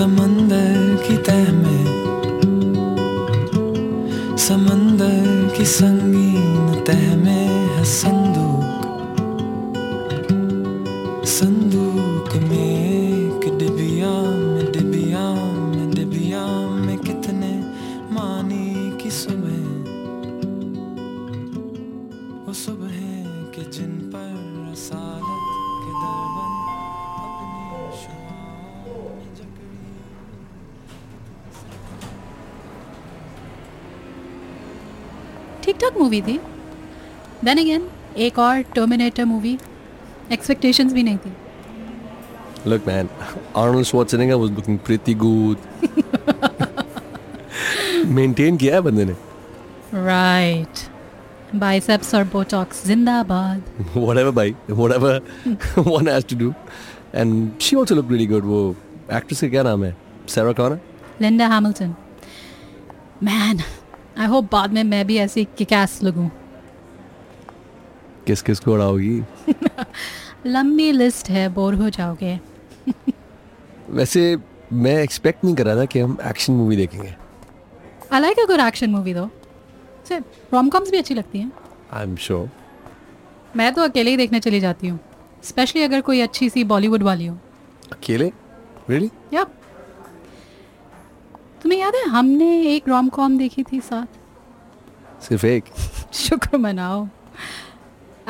समंदर 0.00 0.76
की 1.06 1.16
तह 1.24 1.52
में 1.52 1.79
देन 37.50 37.58
अगेन 37.58 37.86
एक 38.24 38.38
और 38.38 38.60
टर्मिनेटर 38.74 39.24
मूवी 39.24 39.58
एक्सपेक्टेशंस 40.32 40.92
भी 40.92 41.02
नहीं 41.02 41.18
थी 41.18 41.32
Look, 42.70 42.86
man, 42.86 43.08
Arnold 43.60 43.86
Schwarzenegger 43.88 44.36
was 44.40 44.50
looking 44.56 44.78
pretty 44.86 45.12
good. 45.14 45.58
Maintain 48.18 48.58
किया 48.58 48.74
है 48.74 48.80
बंदे 48.80 49.04
ने. 49.04 49.14
राइट 50.06 50.82
बाइसेप्स 51.62 52.14
और 52.14 52.24
बोटॉक्स 52.32 52.86
जिंदाबाद 52.86 53.62
Whatever, 54.06 54.32
bhai. 54.40 54.48
Whatever 54.82 55.12
one 55.96 56.10
has 56.14 56.28
to 56.32 56.38
do. 56.42 56.54
And 57.22 57.62
she 57.68 57.78
also 57.82 57.96
looked 58.00 58.12
really 58.16 58.28
good. 58.34 58.44
वो 58.52 58.60
actress 59.20 59.40
का 59.40 59.48
क्या 59.48 59.62
नाम 59.62 59.84
है? 59.84 59.96
Sarah 60.34 60.54
Connor? 60.60 60.78
Linda 61.22 61.46
Hamilton 61.54 61.94
man 63.22 63.60
I 64.18 64.26
hope 64.26 64.52
बाद 64.52 64.72
में 64.72 64.82
मैं 64.92 65.06
भी 65.06 65.16
ऐसी 65.18 65.44
किकैस 65.58 65.98
लगूं 66.02 66.28
किस 68.26 68.42
किस 68.42 68.60
को 68.60 68.72
उड़ाओगी? 68.72 69.22
लंबी 70.46 70.90
लिस्ट 70.92 71.28
है 71.30 71.48
बोर 71.54 71.74
हो 71.74 71.88
जाओगे 71.90 72.38
वैसे 73.90 74.36
मैं 74.72 74.96
एक्सपेक्ट 75.02 75.44
नहीं 75.44 75.54
कर 75.54 75.66
रहा 75.66 75.76
था 75.76 75.84
कि 75.84 76.00
हम 76.00 76.16
एक्शन 76.26 76.52
मूवी 76.52 76.76
देखेंगे. 76.76 77.14
I 78.12 78.20
like 78.20 78.38
a 78.38 78.44
good 78.46 78.60
action 78.60 78.90
movie 78.90 79.14
दो 79.14 79.28
से 80.08 80.18
रोम 80.52 80.68
कॉम्स 80.68 80.90
भी 80.90 80.98
अच्छी 80.98 81.14
लगती 81.14 81.38
हैं 81.38 81.52
आई 81.92 82.02
एम 82.02 82.16
श्योर. 82.16 82.48
मैं 83.56 83.72
तो 83.74 83.82
अकेले 83.82 84.10
ही 84.10 84.16
देखने 84.16 84.40
चली 84.40 84.60
जाती 84.60 84.88
हूँ 84.88 84.98
स्पेशली 85.44 85.82
अगर 85.82 86.00
कोई 86.00 86.20
अच्छी 86.20 86.48
सी 86.50 86.64
बॉलीवुड 86.64 87.02
वाली 87.02 87.26
हो 87.26 87.36
अकेले? 87.92 88.30
Really? 88.90 89.10
यप 89.34 89.54
तुम्हें 91.62 91.78
याद 91.80 91.94
है 91.94 92.04
हमने 92.08 92.50
एक 92.74 92.88
रोम 92.88 93.08
कॉम 93.08 93.36
देखी 93.38 93.62
थी 93.62 93.80
साथ 93.80 94.18
सिर्फ़ 95.22 95.46
एक. 95.46 95.64
शुक्र 96.14 96.58
मनाओ 96.58 97.06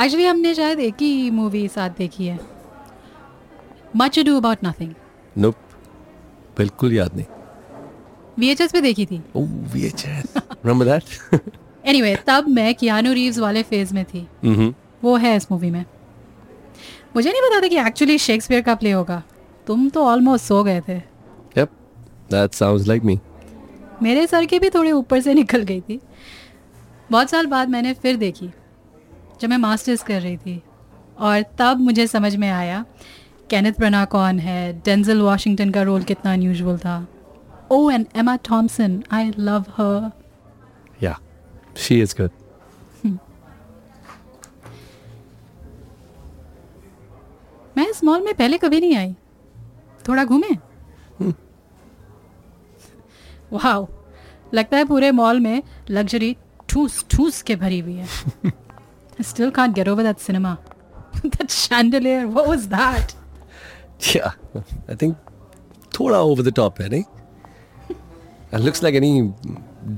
एक्चुअली 0.01 0.27
हमने 0.27 0.55
शायद 0.55 0.81
एक 0.81 0.95
ही 1.01 1.31
मूवी 1.31 1.67
साथ 1.69 1.91
देखी 1.99 2.27
है 2.27 2.39
much 3.97 4.19
ado 4.19 4.37
about 4.37 4.65
nothing 4.65 4.95
Nope. 5.37 5.57
बिल्कुल 6.59 6.93
याद 6.93 7.15
नहीं. 7.17 7.27
वीएचएस 8.39 8.73
पे 8.73 8.81
देखी 8.81 9.07
थी 9.07 9.21
Oh, 9.37 9.47
VHS. 9.75 10.37
Remember 10.65 10.87
that? 10.91 11.05
Anyway 11.87 12.15
तब 12.27 12.49
मैं 12.49 12.75
कियानो 12.75 13.13
रीव्स 13.13 13.39
वाले 13.39 13.63
फ़ेज़ 13.63 13.95
में 13.95 14.05
थी 14.05 14.27
mm-hmm. 14.45 14.73
वो 15.05 15.17
है 15.17 15.37
इस 15.37 15.51
मूवी 15.53 15.71
में 15.71 15.85
मुझे 17.17 17.31
नहीं 17.31 17.43
पता 17.43 17.61
था 17.61 17.69
कि 17.69 17.79
एक्चुअली 17.79 18.19
शेक्सपियर 18.19 18.63
का 18.63 18.75
प्ले 18.75 18.91
होगा 18.93 19.23
तुम 19.67 19.89
तो 19.89 20.05
ऑलमोस्ट 20.05 20.45
सो 20.47 20.63
गए 20.65 20.81
थे 20.89 20.99
Yep. 21.57 21.69
That 22.31 22.55
sounds 22.55 22.89
like 22.89 23.07
me. 23.11 23.17
मेरे 24.03 24.27
सर 24.27 24.47
के 24.47 24.59
भी 24.59 24.71
थोड़े 24.71 24.93
ऊपर 24.93 25.21
से 25.21 25.35
निकल 25.35 25.63
गई 25.63 25.81
थी 25.81 26.01
बहुत 27.11 27.31
साल 27.31 27.47
बाद 27.47 27.69
मैंने 27.69 27.93
फिर 27.95 28.17
देखी 28.17 28.51
जब 29.41 29.49
मैं 29.49 29.59
मास्टर्स 29.59 30.03
कर 30.03 30.21
रही 30.21 30.37
थी। 30.37 30.63
और 31.19 31.43
तब 31.59 31.77
मुझे 31.81 32.07
समझ 32.07 32.37
में 32.37 32.51
आया 32.51 32.85
कैनेथ 33.51 33.73
ब्रना 33.73 34.05
कौन 34.05 34.39
है? 34.39 34.73
डेंजल 34.73 35.23
वॉशिंगटन 35.23 35.71
का 35.71 35.83
रोल 35.83 36.03
कितना 36.03 36.33
अनयूजुअल 36.33 36.79
था। 36.79 37.07
ओ 37.71 37.91
and 37.91 38.07
Emma 38.17 38.37
Thompson 38.37 39.05
I 39.13 39.33
love 39.39 39.61
her 39.61 40.13
Yeah. 41.03 41.19
She 41.77 42.07
is 42.07 42.21
good. 42.21 42.31
मैं 47.77 47.91
इस 47.91 48.05
मॉल 48.05 48.25
में 48.25 48.35
पहले 48.35 48.59
कभी 48.59 48.81
नहीं 48.81 48.97
आई। 48.97 49.17
थोड़ा 50.09 50.25
घूमे। 50.25 50.57
वाह 53.53 53.97
लगता 54.55 54.77
है 54.77 54.85
पूरे 54.85 55.11
मॉल 55.11 55.41
में 55.41 55.63
लग्जरी 55.91 56.37
ठूस 56.69 57.07
ठूस 57.11 57.43
के 57.43 57.57
भरी 57.57 57.79
हुई 57.79 57.95
है। 57.95 58.07
Still 59.23 59.51
can't 59.51 59.75
get 59.75 59.89
over 59.89 60.03
that 60.03 60.19
cinema 60.27 60.57
that 61.25 61.51
chandelier 61.51 62.27
what 62.27 62.47
was 62.49 62.65
that 62.75 63.19
Yeah. 64.09 64.31
I 64.93 64.95
think 65.01 65.17
थोड़ा 65.93 66.19
over 66.27 66.45
the 66.45 66.53
top 66.59 66.79
है 66.81 66.89
नहीं? 66.89 67.03
It 68.53 68.63
looks 68.67 68.83
like 68.85 68.95
any 69.01 69.11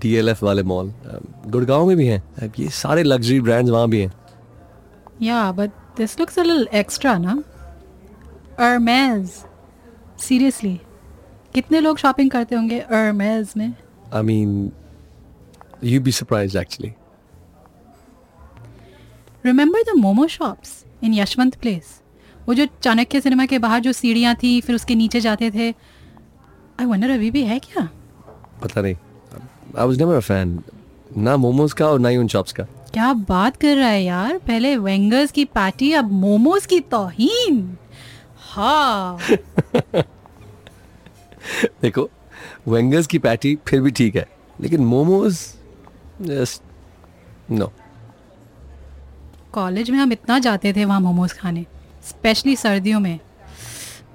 DLF 0.04 0.42
वाले 0.42 0.62
मॉल 0.70 0.92
गुड़गांव 1.50 1.86
में 1.86 1.96
भी 1.96 2.06
हैं 2.06 2.22
अब 2.42 2.52
ये 2.58 2.68
सारे 2.78 3.02
लग्जरी 3.02 3.40
ब्रांड्स 3.40 3.70
वहाँ 3.70 3.88
भी 3.90 4.00
हैं 4.00 4.12
या 5.22 5.50
but 5.60 5.70
this 5.96 6.18
looks 6.20 6.38
a 6.38 6.42
little 6.42 6.68
extra 6.80 7.16
ना 7.18 7.36
Hermes. 8.60 9.30
सीरियसली 10.22 10.74
कितने 11.54 11.80
लोग 11.80 11.98
शॉपिंग 11.98 12.30
करते 12.30 12.56
होंगे 12.56 12.84
Hermes 12.92 13.56
में 13.56 13.72
I 14.12 14.22
mean 14.30 14.50
you'd 15.90 16.04
be 16.10 16.16
surprised 16.20 16.56
actually. 16.64 16.92
Remember 19.46 19.80
the 19.82 19.96
momo 19.96 20.26
shops 20.26 20.84
in 21.04 21.14
Yashwant 21.14 21.54
Place 21.54 22.00
वो 22.48 22.54
जो 22.54 22.66
चाणक्य 22.82 23.20
सिनेमा 23.20 23.46
के 23.46 23.58
बाहर 23.58 23.80
जो 23.80 23.92
सीढ़ियाँ 23.92 24.34
थी 24.34 24.60
फिर 24.60 24.74
उसके 24.74 24.94
नीचे 24.94 25.20
जाते 25.20 25.50
थे। 25.50 25.70
आई 26.80 26.84
वंडर 26.84 27.10
अभी 27.10 27.30
भी 27.30 27.42
है 27.42 27.58
क्या? 27.58 27.88
पता 28.62 28.80
नहीं। 28.80 28.94
I 29.78 29.90
was 29.90 30.00
never 30.02 30.20
a 30.20 30.30
fan 30.30 30.62
ना 31.16 31.36
मोमोज 31.36 31.72
का 31.72 31.88
और 31.88 32.00
ना 32.00 32.08
ही 32.08 32.16
उन 32.16 32.28
शॉप्स 32.28 32.52
का। 32.52 32.64
क्या 32.64 33.12
बात 33.12 33.56
कर 33.56 33.76
रहा 33.76 33.88
है 33.88 34.04
यार? 34.04 34.38
पहले 34.38 34.76
वेंगर्स 34.76 35.32
की 35.32 35.44
पार्टी 35.44 35.92
अब 35.92 36.12
मोमोज 36.12 36.66
की 36.66 36.80
तौहीन। 36.80 37.76
हाँ। 38.38 39.18
देखो 41.82 42.10
वेंगर्स 42.68 43.06
की 43.06 43.18
पैटी 43.18 43.58
फिर 43.66 43.80
भी 43.80 43.90
ठीक 43.90 44.16
है। 44.16 44.28
लेकिन 44.60 44.80
मोमोज 44.80 45.40
नो 47.50 47.72
कॉलेज 49.52 49.90
में 49.90 49.98
हम 49.98 50.12
इतना 50.12 50.38
जाते 50.38 50.72
थे 50.72 50.84
वहाँ 50.84 51.00
मोमोज 51.00 51.32
खाने 51.32 51.64
स्पेशली 52.08 52.56
सर्दियों 52.56 53.00
में। 53.00 53.18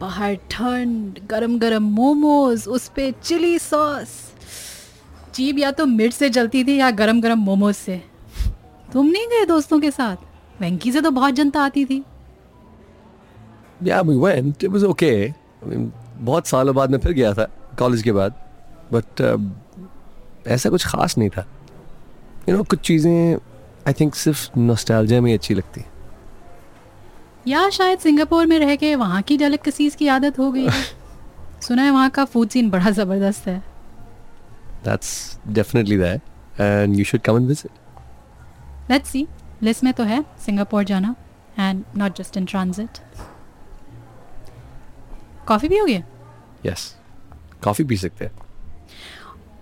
बाहर 0.02 0.36
ठंड 0.52 1.20
गरम 1.30 1.58
गरम 1.60 1.84
मोमोज 1.94 2.68
उस 2.68 2.88
पे 2.96 3.12
चिली 3.24 3.58
सॉस 3.60 4.10
जीभ 5.36 5.60
या 5.60 5.72
तो 5.72 5.86
मिर्च 5.86 6.14
से 6.14 6.30
जलती 6.30 6.64
थी 6.64 6.78
या 6.78 6.90
गरम 6.92 7.22
गरम 7.22 7.40
मोमोज 7.40 7.76
से। 7.76 8.02
तुम 8.94 9.06
नहीं 9.06 9.28
गए 9.28 9.46
दोस्तों 9.46 9.80
के 9.80 9.92
साथ? 9.92 10.16
वेंकी 10.62 10.92
से 10.92 11.02
तो 11.02 11.12
बहुत 11.12 11.34
जनता 11.34 11.62
आती 11.62 11.86
थी। 11.86 12.04
Went. 13.82 14.64
It 14.64 14.72
was 14.72 14.84
okay. 14.84 15.34
I 15.64 15.68
mean, 15.70 15.88
बहुत 16.18 16.48
सालों 16.48 16.76
बाद 16.76 16.92
मैं 16.92 17.00
फिर 17.00 17.12
गया 17.12 17.34
था 17.34 17.48
कॉलेज 17.80 18.02
के 18.04 18.12
बाद 18.12 18.34
बट 18.94 19.22
uh, 19.22 20.48
ऐसा 20.48 20.70
कुछ 20.70 20.86
खास 20.88 21.18
नहीं 21.18 21.30
था। 21.30 21.42
यू 21.42 22.46
you 22.46 22.50
नो 22.50 22.58
know, 22.58 22.70
कुछ 22.70 22.80
चीज़ें 22.80 23.38
आई 23.88 23.94
थिंक 24.00 24.16
सिर्फ़ 24.16 24.60
नोस्टैल्जिया 24.60 25.22
में 25.22 25.34
अच्छी 25.34 25.54
लगती 25.54 25.82
हैं। 25.82 25.92
या 27.48 27.70
शायद 27.70 28.00
सिंगापुर 28.00 28.46
में 28.46 28.58
रह 28.60 28.76
के 28.76 28.96
वहाँ 28.96 29.22
की 29.22 29.38
डेलिकेसीज 29.38 29.96
की 29.96 30.08
आदत 30.08 30.40
हो 30.40 30.52
गई 30.52 30.70
सुना 31.62 31.84
है 31.84 31.92
वहाँ 31.92 32.10
का 32.10 32.26
फ़ूड 32.26 32.50
सीन 32.50 32.70
बड़ा 32.70 32.90
ज़बरदस्त 32.92 33.48
है। 33.48 33.58
That's 34.86 35.40
definitely 35.50 35.98
that 35.98 36.60
and 36.62 36.96
you 36.96 37.06
should 37.06 37.22
come 37.22 37.38
and 37.38 37.48
visit 37.48 38.92
let's 38.92 39.10
see 39.10 39.28
list 39.64 39.84
में 39.84 39.94
तो 39.94 40.04
है 40.04 40.22
सिंगापुर 40.46 40.84
जाना 40.84 41.16
and 41.60 41.84
not 41.98 42.18
just 42.18 42.38
in 42.38 42.46
transit 42.46 42.98
coffee 45.48 45.68
भी 45.70 45.80
गया 45.86 46.04
यस 46.66 46.94
कॉफ़ी 47.64 47.84
पी 47.84 47.98
सकते 47.98 48.26
हैं। 48.26 48.47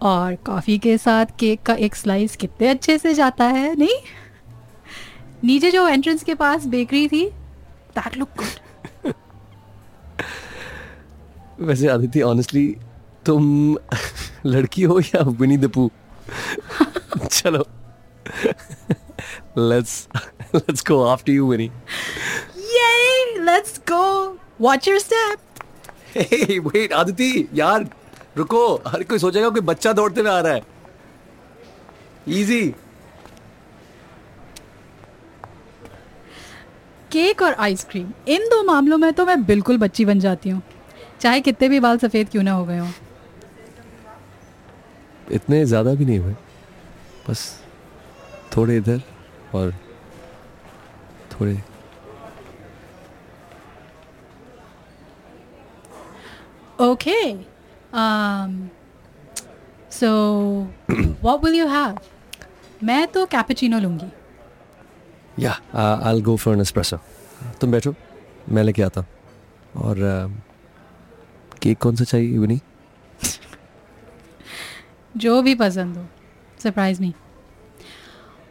और 0.02 0.36
कॉफ़ी 0.46 0.78
के 0.80 0.98
साथ 0.98 1.26
केक 1.40 1.62
का 1.66 1.74
एक 1.86 1.96
स्लाइस 1.96 2.36
कितने 2.36 2.68
अच्छे 2.68 2.98
से 2.98 3.14
जाता 3.14 3.46
है 3.58 3.76
नहीं 3.76 3.98
नीचे 5.44 5.72
जो 5.72 5.88
एंट्रेंस 5.88 6.24
के 6.24 6.34
पास 6.36 6.66
बेकरी 6.66 7.08
थी 7.08 7.26
दैट 7.98 8.18
लुक 8.18 8.30
गुड 8.38 9.14
वैसे 11.60 11.88
आदिति 11.88 12.22
ऑनेस्टली 12.22 12.68
तुम 13.26 13.78
लड़की 14.46 14.84
हो 14.84 15.00
या 15.00 15.22
विनी 15.40 15.58
दपू 15.58 15.90
चलो 17.32 17.66
let's 19.58 20.08
let's 20.56 20.84
go 20.88 21.04
after 21.06 21.32
you 21.32 21.50
Vini 21.50 21.72
Yay! 22.76 23.42
Let's 23.48 23.78
go! 23.90 24.38
Watch 24.60 24.88
your 24.88 25.00
step! 25.00 25.62
Hey, 26.16 26.60
wait, 26.68 26.94
Aditi 26.94 27.48
यार 27.54 27.88
रुको 28.36 28.60
हर 28.88 29.04
कोई 29.04 29.20
सोचेगा 29.20 29.50
कोई 29.50 29.62
बच्चा 29.64 29.94
दौड़ते 29.94 30.22
हुए 30.22 30.30
आ 30.30 30.40
रहा 30.40 30.54
है। 30.54 30.62
इजी 32.32 32.64
केक 37.12 37.42
और 37.42 37.54
आइसक्रीम 37.60 38.12
इन 38.28 38.48
दो 38.50 38.64
मामलों 38.64 38.98
में 38.98 39.12
तो 39.14 39.26
मैं 39.26 39.44
बिल्कुल 39.46 39.78
बच्ची 39.78 40.06
बन 40.06 40.20
जाती 40.20 40.50
हूँ। 40.50 40.62
चाहे 41.22 41.42
कितने 41.42 41.70
भी 41.70 41.80
बाल 41.80 41.98
सफ़ेद 41.98 42.30
क्यों 42.30 42.44
ना 42.44 42.52
हो 42.52 42.66
गए 42.66 42.78
हों। 42.78 42.90
इतने 45.32 45.64
ज़्यादा 45.66 45.94
भी 45.94 46.06
नहीं 46.06 46.20
हुए। 46.20 46.34
बस 47.30 47.48
थोड़े 48.56 48.78
इधर 48.78 49.02
और 49.56 49.72
थोड़े। 51.32 51.62
Okay 56.82 57.55
so 59.92 60.10
what 60.92 61.44
will 61.46 61.56
you 61.56 61.68
have 61.68 61.98
मैं 62.84 63.08
तो 63.08 63.26
कैपेचिनो 63.26 63.80
लूँगी। 63.80 64.12
या 65.44 65.52
I 66.10 66.22
go 66.22 66.36
for 66.38 66.54
an 66.56 66.62
espresso 66.62 66.98
तुम 67.62 67.72
बैठो 67.72 67.94
मैं 68.50 68.64
लेके 68.64 68.82
आता 68.84 69.02
हूँ। 69.02 69.08
और 69.84 69.96
केक 71.62 71.78
कौन 71.82 71.96
सा 71.96 72.04
चाहिए 72.04 72.38
विनी? 72.38 72.60
जो 75.18 75.42
भी 75.42 75.56
पसंद 75.56 75.98
हो 75.98 76.06
सरप्राइज़ 76.64 77.02
मी 77.02 77.14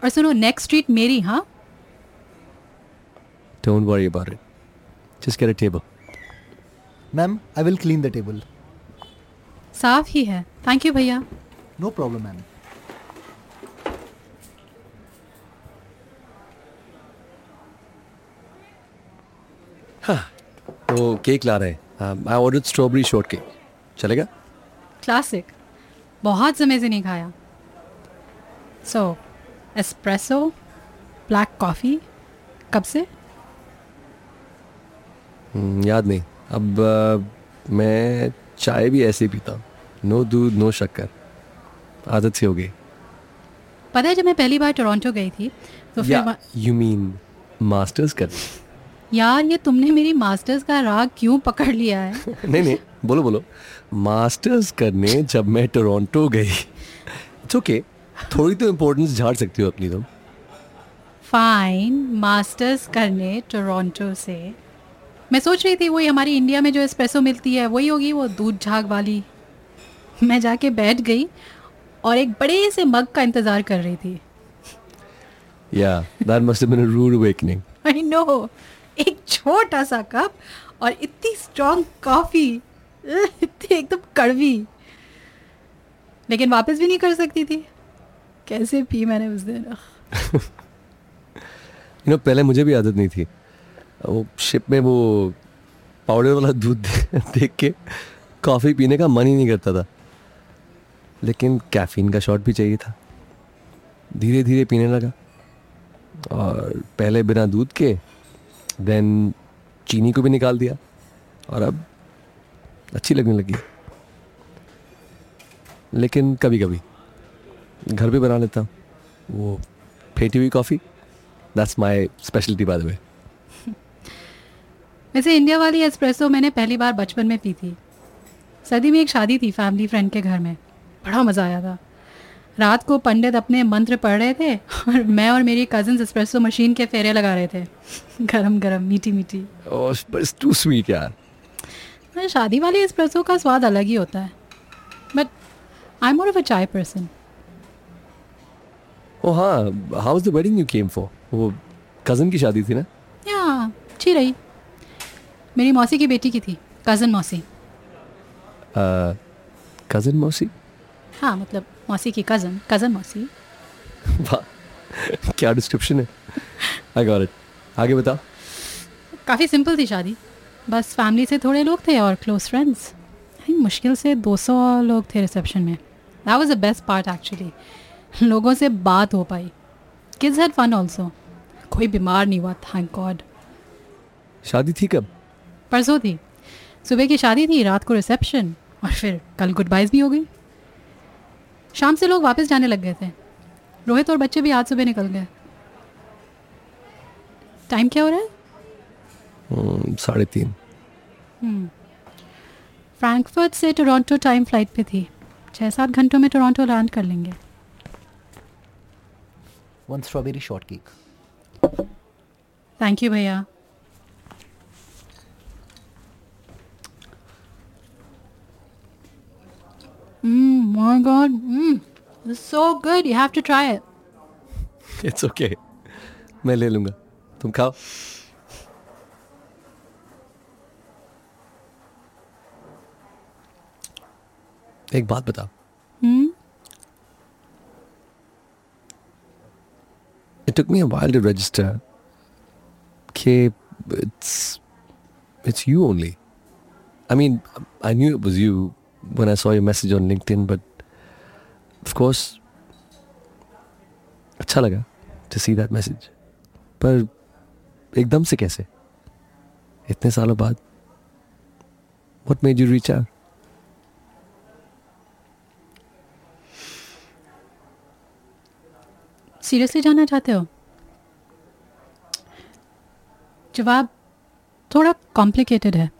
और 0.02 0.08
सुनो 0.11 0.32
नेक्स्ट 0.32 0.64
स्ट्रीट 0.64 0.90
मेरी 0.90 1.20
हाँ? 1.20 1.47
Don't 3.64 3.87
worry 3.87 4.06
about 4.06 4.29
it 4.29 4.38
just 5.26 5.40
get 5.40 5.56
a 5.56 5.58
table 5.61 5.81
ma'am 7.14 7.38
I 7.58 7.64
will 7.64 7.76
clean 7.76 8.02
the 8.02 8.06
table 8.12 8.43
साफ़ 9.75 10.09
ही 10.09 10.25
है। 10.25 10.43
थैंक 10.67 10.87
यू 10.87 10.93
भैया। 10.93 11.23
नो 11.81 11.91
प्रॉब्लम 11.91 12.25
मैम 12.25 12.43
वो 20.91 21.15
केक 21.25 21.44
ला 21.44 21.56
रहे 21.56 21.71
हैं। 21.71 21.79
I 22.29 22.37
order 22.37 22.61
strawberry 22.61 23.05
short 23.05 23.26
cake 23.26 23.47
चलेगा? 23.99 24.25
क्लासिक 25.05 25.47
बहुत 26.25 26.56
समय 26.56 26.79
से 26.79 26.88
नहीं 26.88 27.03
खाया। 27.03 27.32
सो 28.87 29.17
एस्प्रेसो 29.76 30.47
ब्लैक 31.29 31.49
कॉफ़ी 31.61 32.00
कब 32.75 32.82
से? 32.82 33.00
हम्म, 35.55 35.85
याद 35.85 36.06
नहीं। 36.06 36.23
अब 36.50 36.76
uh, 36.76 37.71
मैं 37.71 38.31
चाय 38.59 38.91
भी 38.91 39.03
ऐसे 39.05 39.29
पीता 39.29 39.53
हूँ। 39.53 39.62
नो 40.05 40.23
दूध 40.25 40.53
नो 40.53 40.71
शक्कर। 40.71 41.09
आदत 42.11 42.35
सी 42.35 42.47
हो 42.47 42.55
गई। 42.55 42.71
पता 43.95 44.09
है 44.09 44.15
जब 44.15 44.25
मैं 44.25 44.35
पहली 44.35 44.59
बार 44.59 44.73
टोरंटो 44.73 45.12
गई 45.12 45.31
थी 45.31 45.51
तो 45.97 46.03
फिर 46.03 46.35
यू 46.56 46.75
मीन 46.75 47.12
मास्टर्स 47.62 48.12
कर 48.12 48.31
यार 49.15 49.45
ये 49.45 49.56
तुमने 49.56 49.91
मेरी 49.91 50.12
मास्टर्स 50.12 50.62
का 50.62 50.81
राग 50.81 51.11
क्यों 51.19 51.39
पकड़ 51.39 51.69
लिया 51.69 52.01
है? 52.01 52.15
नहीं 52.45 52.62
नहीं 52.62 52.77
बोलो 53.05 53.23
बोलो। 53.23 53.43
मास्टर्स 53.95 54.71
करने 54.79 55.23
जब 55.23 55.47
मैं 55.57 55.67
टोरंटो 55.69 56.29
गई 56.29 56.49
इट्स 56.49 57.57
ओके 57.57 57.83
थोड़ी 58.37 58.55
तो 58.55 58.69
इम्पोर्टेंस 58.69 59.17
झाड़ 59.17 59.35
सकती 59.37 59.62
हो 59.62 59.69
अपनी 59.71 59.91
तुम। 59.91 60.05
फाइन 61.31 61.95
मास्टर्स 62.21 62.87
करने 62.95 63.41
टोरंटो 63.50 64.12
से। 64.15 64.37
मैं 65.35 65.41
सोच 65.41 65.65
रही 65.67 65.77
थी 65.77 65.89
वही 65.89 66.07
हमारी 66.07 66.37
इंडिया 66.37 66.61
में 66.61 66.73
जो 66.73 66.81
एस्प्रेसो 66.81 67.21
मिलती 67.21 67.55
है 67.55 67.67
वही 67.67 67.87
होगी 67.89 68.13
वो 68.13 68.27
दूध 68.31 68.59
झाग 68.59 68.87
वाली। 68.87 69.23
मैं 70.23 70.39
जाके 70.41 70.71
बैठ 70.71 71.01
गई 71.01 71.27
और 72.05 72.19
एक 72.19 72.31
बड़े 72.41 72.71
से 72.71 72.85
मग 72.85 73.07
का 73.15 73.23
इंतज़ार 73.23 73.63
कर 73.63 73.81
रही 73.81 73.97
थी। 73.97 74.21
Yeah 75.73 76.01
that 76.23 76.43
must 76.43 76.63
have 76.63 76.71
been 76.71 76.87
a 76.87 76.93
rude 76.93 77.15
awakening 77.15 77.63
I 77.87 78.03
know 78.03 78.49
एक 78.99 79.19
छोटा 79.29 79.83
सा 79.85 80.03
कप 80.15 80.35
और 80.83 80.93
इतनी 80.93 81.35
स्ट्रॉन्ग 81.37 81.85
कॉफ़ी 82.05 82.49
इतनी 83.05 83.77
एकदम 83.77 84.01
कड़वी। 84.17 84.57
लेकिन 86.29 86.51
वापस 86.51 86.79
भी 86.79 86.87
नहीं 86.87 86.99
कर 86.99 87.15
सकती 87.15 87.45
थी। 87.45 87.65
कैसे 88.47 88.83
पी 88.83 89.05
मैंने 89.05 89.29
उस 89.29 89.41
दिन? 89.43 89.65
यू 90.35 92.11
नो 92.11 92.19
पहले 92.19 92.43
मुझे 92.43 92.65
भी 92.65 92.73
आदत 92.75 92.97
नहीं 92.97 93.09
थी। 93.09 93.27
वो 94.09 94.27
शिप 94.39 94.71
में 94.71 94.81
वो 94.81 95.33
पाउडर 96.09 96.33
वाला 96.33 96.53
दूध 96.53 96.87
देख 97.15 97.53
के 97.59 97.75
कॉफ़ी 98.43 98.75
पीने 98.75 98.99
का 98.99 99.09
मन 99.09 99.27
ही 99.27 99.35
नहीं 99.35 99.49
करता 99.49 99.73
था। 99.73 99.87
लेकिन 101.23 101.59
कैफीन 101.73 102.09
का 102.09 102.19
शॉट 102.19 102.45
भी 102.45 102.53
चाहिए 102.53 102.77
था। 102.77 102.93
धीरे 104.17 104.43
धीरे 104.45 104.65
पीने 104.65 104.87
लगा। 104.87 105.12
और 106.33 106.83
पहले 106.99 107.23
बिना 107.23 107.47
दूध 107.47 107.73
के 107.73 107.99
देन 108.81 109.33
चीनी 109.87 110.12
को 110.12 110.23
भी 110.23 110.31
निकाल 110.31 110.59
दिया। 110.59 110.77
और 111.50 111.62
अब 111.62 111.85
अच्छी 112.95 113.15
लगने 113.15 113.33
लगी। 113.33 113.55
लेकिन 115.95 116.35
कभी 116.35 116.59
कभी 116.59 116.81
घर 117.89 118.11
भी 118.11 118.19
बना 118.19 118.39
लेता 118.39 118.61
हूँ, 118.61 118.69
वो 119.31 119.59
फेंटी 120.19 120.39
हुई 120.39 120.49
coffee 120.49 120.77
that's 121.57 121.79
my 121.79 122.09
speciality 122.23 122.65
by 122.65 122.79
the 122.79 122.83
way 122.83 122.99
वैसे 125.14 125.34
इंडिया 125.37 125.58
वाली 125.58 125.81
एस्प्रेसो 125.82 126.28
मैंने 126.28 126.50
पहली 126.50 126.76
बार 126.76 126.93
बचपन 126.93 127.26
में 127.26 127.38
पी 127.38 127.52
थी। 127.52 127.76
सर्दी 128.66 128.90
में 128.90 129.00
एक 129.00 129.08
शादी 129.08 129.38
थी 129.38 129.50
फैमिली 129.50 129.87
फ्रेंड 129.87 130.11
के 130.11 130.20
घर 130.20 130.38
में। 130.38 130.55
बड़ा 131.05 131.22
मज़ा 131.22 131.44
आया 131.44 131.61
था। 131.62 131.76
रात 132.58 132.82
को 132.82 132.99
पंडित 132.99 133.37
अपने 133.37 133.62
मंत्र 133.62 133.96
पढ़ 133.96 134.19
रहे 134.19 134.34
थे 134.34 134.55
और 134.55 135.02
मैं 135.02 135.28
और 135.31 135.43
मेरी 135.43 135.66
कजिन 135.72 136.00
एस्प्रेसो 136.02 136.40
मशीन 136.40 136.75
के 136.75 136.87
फेरे 136.87 137.12
लगा 137.12 137.34
रहे 137.34 137.46
थे। 137.46 137.64
गरम 138.22 138.58
गरम 138.61 138.82
मीठी 138.82 139.12
मीठी। 139.12 139.44
टू 140.40 140.52
स्वीट 140.54 140.90
यार। 140.90 142.28
शादी 142.28 142.61
वाली 142.61 142.78
एस्प्रेसो 142.78 143.23
का 143.23 143.37
स्वाद 143.38 143.64
अलग 143.64 143.83
ही 143.83 143.94
होता 143.94 144.21
है। 144.21 144.30
But 145.16 145.26
I 146.02 146.11
am 146.11 146.16
more 146.16 146.28
of 146.28 146.38
a 146.38 146.42
chai 146.42 146.66
person 146.66 147.09
oh 149.25 149.30
हाँ 149.33 149.56
how 149.94 150.14
was 150.14 150.28
the 150.28 150.35
wedding 150.35 150.59
you 150.59 150.66
came 150.66 150.88
for 150.88 151.09
वो 151.35 151.52
कज़न 152.06 152.30
की 152.30 152.38
शादी 152.38 152.62
थी 152.62 152.75
ना? 152.75 152.85
या 153.28 153.73
अच्छी 153.92 154.12
रही। 154.12 154.35
मेरी 155.58 155.73
मौसी 155.73 155.99
की 155.99 156.06
बेटी 156.06 156.30
की 156.30 156.40
थी 156.40 156.56
कज़न 156.88 157.11
मौसी। 157.11 157.42
कज़न 159.90 160.16
मौसी? 160.16 160.49
हाँ 161.20 161.37
मतलब 161.37 161.64
मौसी 161.90 162.11
की 162.12 162.23
कज़न 162.28 162.61
कज़न 162.70 162.92
मौसी। 162.92 163.28
वाह 164.20 165.32
क्या 165.38 165.52
डिस्क्रिप्शन 165.52 166.00
है? 166.00 166.08
आई 166.99 167.04
गॉट 167.04 167.23
इट 167.23 167.78
आगे 167.78 167.94
बताओ। 167.94 168.18
काफ़ी 169.26 169.46
सिंपल 169.46 169.78
थी 169.78 169.87
शादी। 169.87 170.16
बस 170.70 170.94
फैमिली 170.94 171.26
से 171.26 171.38
थोड़े 171.38 171.62
लोग 171.62 171.87
थे 171.88 171.99
और 171.99 172.14
क्लोज 172.14 172.49
फ्रेंड्स 172.49 172.92
मुश्किल 173.50 173.94
से 173.94 174.14
200 174.16 174.54
लोग 174.82 175.04
थे 175.14 175.20
रिसेप्शन 175.20 175.62
में। 175.62 175.75
That 175.75 176.38
was 176.38 176.50
the 176.50 176.56
best 176.58 176.84
part 176.84 177.08
actually 177.08 177.50
लोगों 178.26 178.54
से 178.54 178.68
बात 178.88 179.14
हो 179.14 179.23
पाई। 179.25 179.50
किड्स 180.20 180.38
हैड 180.38 180.52
फन 180.52 180.75
ऑल्सो 180.75 181.11
कोई 181.70 181.88
बीमार 181.88 182.26
नहीं 182.26 182.40
हुआ 182.40 182.52
थैंक 182.64 182.90
गॉड 182.94 183.23
शादी 184.44 184.73
थी 184.73 184.87
कब? 184.87 185.06
परसों 185.73 185.99
थी। 185.99 186.18
सुबह 186.88 187.06
की 187.06 187.16
शादी 187.16 187.47
थी 187.47 187.62
रात 187.62 187.85
को 187.85 187.94
रिसेप्शन 187.94 188.54
और 188.85 188.92
फिर 188.92 189.21
कल 189.38 189.52
गुड 189.52 189.68
बाइज 189.68 189.90
भी 189.90 189.99
हो 189.99 190.09
गई। 190.11 190.25
शाम 191.75 191.94
से 191.94 192.06
लोग 192.06 192.23
वापस 192.23 192.49
जाने 192.49 192.66
लग 192.66 192.80
गए 192.80 192.94
थे। 193.02 193.11
रोहित 193.88 194.11
और 194.11 194.16
बच्चे 194.16 194.40
भी 194.40 194.50
आज 194.50 194.66
सुबह 194.66 194.85
निकल 194.85 195.06
गए। 195.06 195.26
टाइम 197.71 197.88
क्या 197.88 198.02
हो 198.02 198.09
रहा 198.09 198.18
है? 198.18 198.28
हम्म, 199.50 199.94
साढ़े 199.97 200.25
तीन। 200.25 200.54
फ्रैंकफर्ट 203.00 203.54
से 203.54 203.73
टोरंटो 203.73 204.16
टाइम 204.16 204.44
फ़्लाइट 204.44 204.68
पे 204.68 204.83
थी। 204.85 205.06
छः 205.54 205.71
सात 205.71 205.90
घंटों 205.90 206.18
में 206.18 206.28
टोरंटो 206.30 206.64
लैंड 206.64 206.90
कर 206.90 207.02
लेंगे। 207.02 207.33
One 209.90 210.00
strawberry 210.00 210.40
short 210.40 210.64
cake 210.64 210.88
thank 212.80 213.02
you 213.02 213.11
भैया। 213.11 213.44
Mm, 220.24 220.74
my 220.75 221.00
God. 221.01 221.32
Mm, 221.32 221.82
it's 222.25 222.39
so 222.39 222.79
good. 222.79 223.06
You 223.06 223.13
have 223.15 223.32
to 223.39 223.41
try 223.51 223.63
it. 223.75 223.84
It's 225.06 225.25
okay 225.25 225.56
मैं 226.46 226.56
ले 226.56 226.70
लूंगा 226.70 226.91
तुम 227.41 227.51
खाओ 227.58 227.74
एक 234.96 235.08
बात 235.08 235.29
बताओ 235.29 235.48
Hmm? 236.03 236.27
It 240.50 240.56
took 240.58 240.70
me 240.74 240.79
a 240.84 240.86
while 240.91 241.12
to 241.15 241.20
register. 241.24 241.65
Okay, 243.10 243.51
it's 244.03 244.32
it's 245.51 245.65
you 245.72 245.84
only. 245.88 246.12
I 247.10 247.18
mean, 247.22 247.36
I 247.89 247.91
knew 248.00 248.12
it 248.15 248.27
was 248.27 248.39
you 248.44 248.53
when 249.12 249.28
I 249.28 249.34
saw 249.34 249.50
your 249.50 249.62
message 249.62 249.92
on 249.92 250.08
LinkedIn, 250.08 250.46
but 250.46 250.61
of 251.87 251.94
course, 251.94 252.38
अच्छा 254.40 254.61
लगा 254.61 254.84
to 255.30 255.38
see 255.38 255.54
that 255.54 255.73
message. 255.73 256.08
पर 256.84 257.08
एकदम 257.99 258.25
से 258.25 258.37
कैसे 258.37 258.66
इतने 259.90 260.11
सालों 260.11 260.37
बाद 260.37 260.56
What 262.26 262.42
made 262.42 262.61
you 262.61 262.66
reach 262.73 262.90
out? 262.90 263.04
Seriously 269.42 269.80
जानना 269.82 270.04
चाहते 270.04 270.32
हो 270.32 270.46
जवाब 273.54 273.88
थोड़ा 274.75 274.92
कॉम्प्लिकेटेड 275.14 275.76
है 275.76 275.90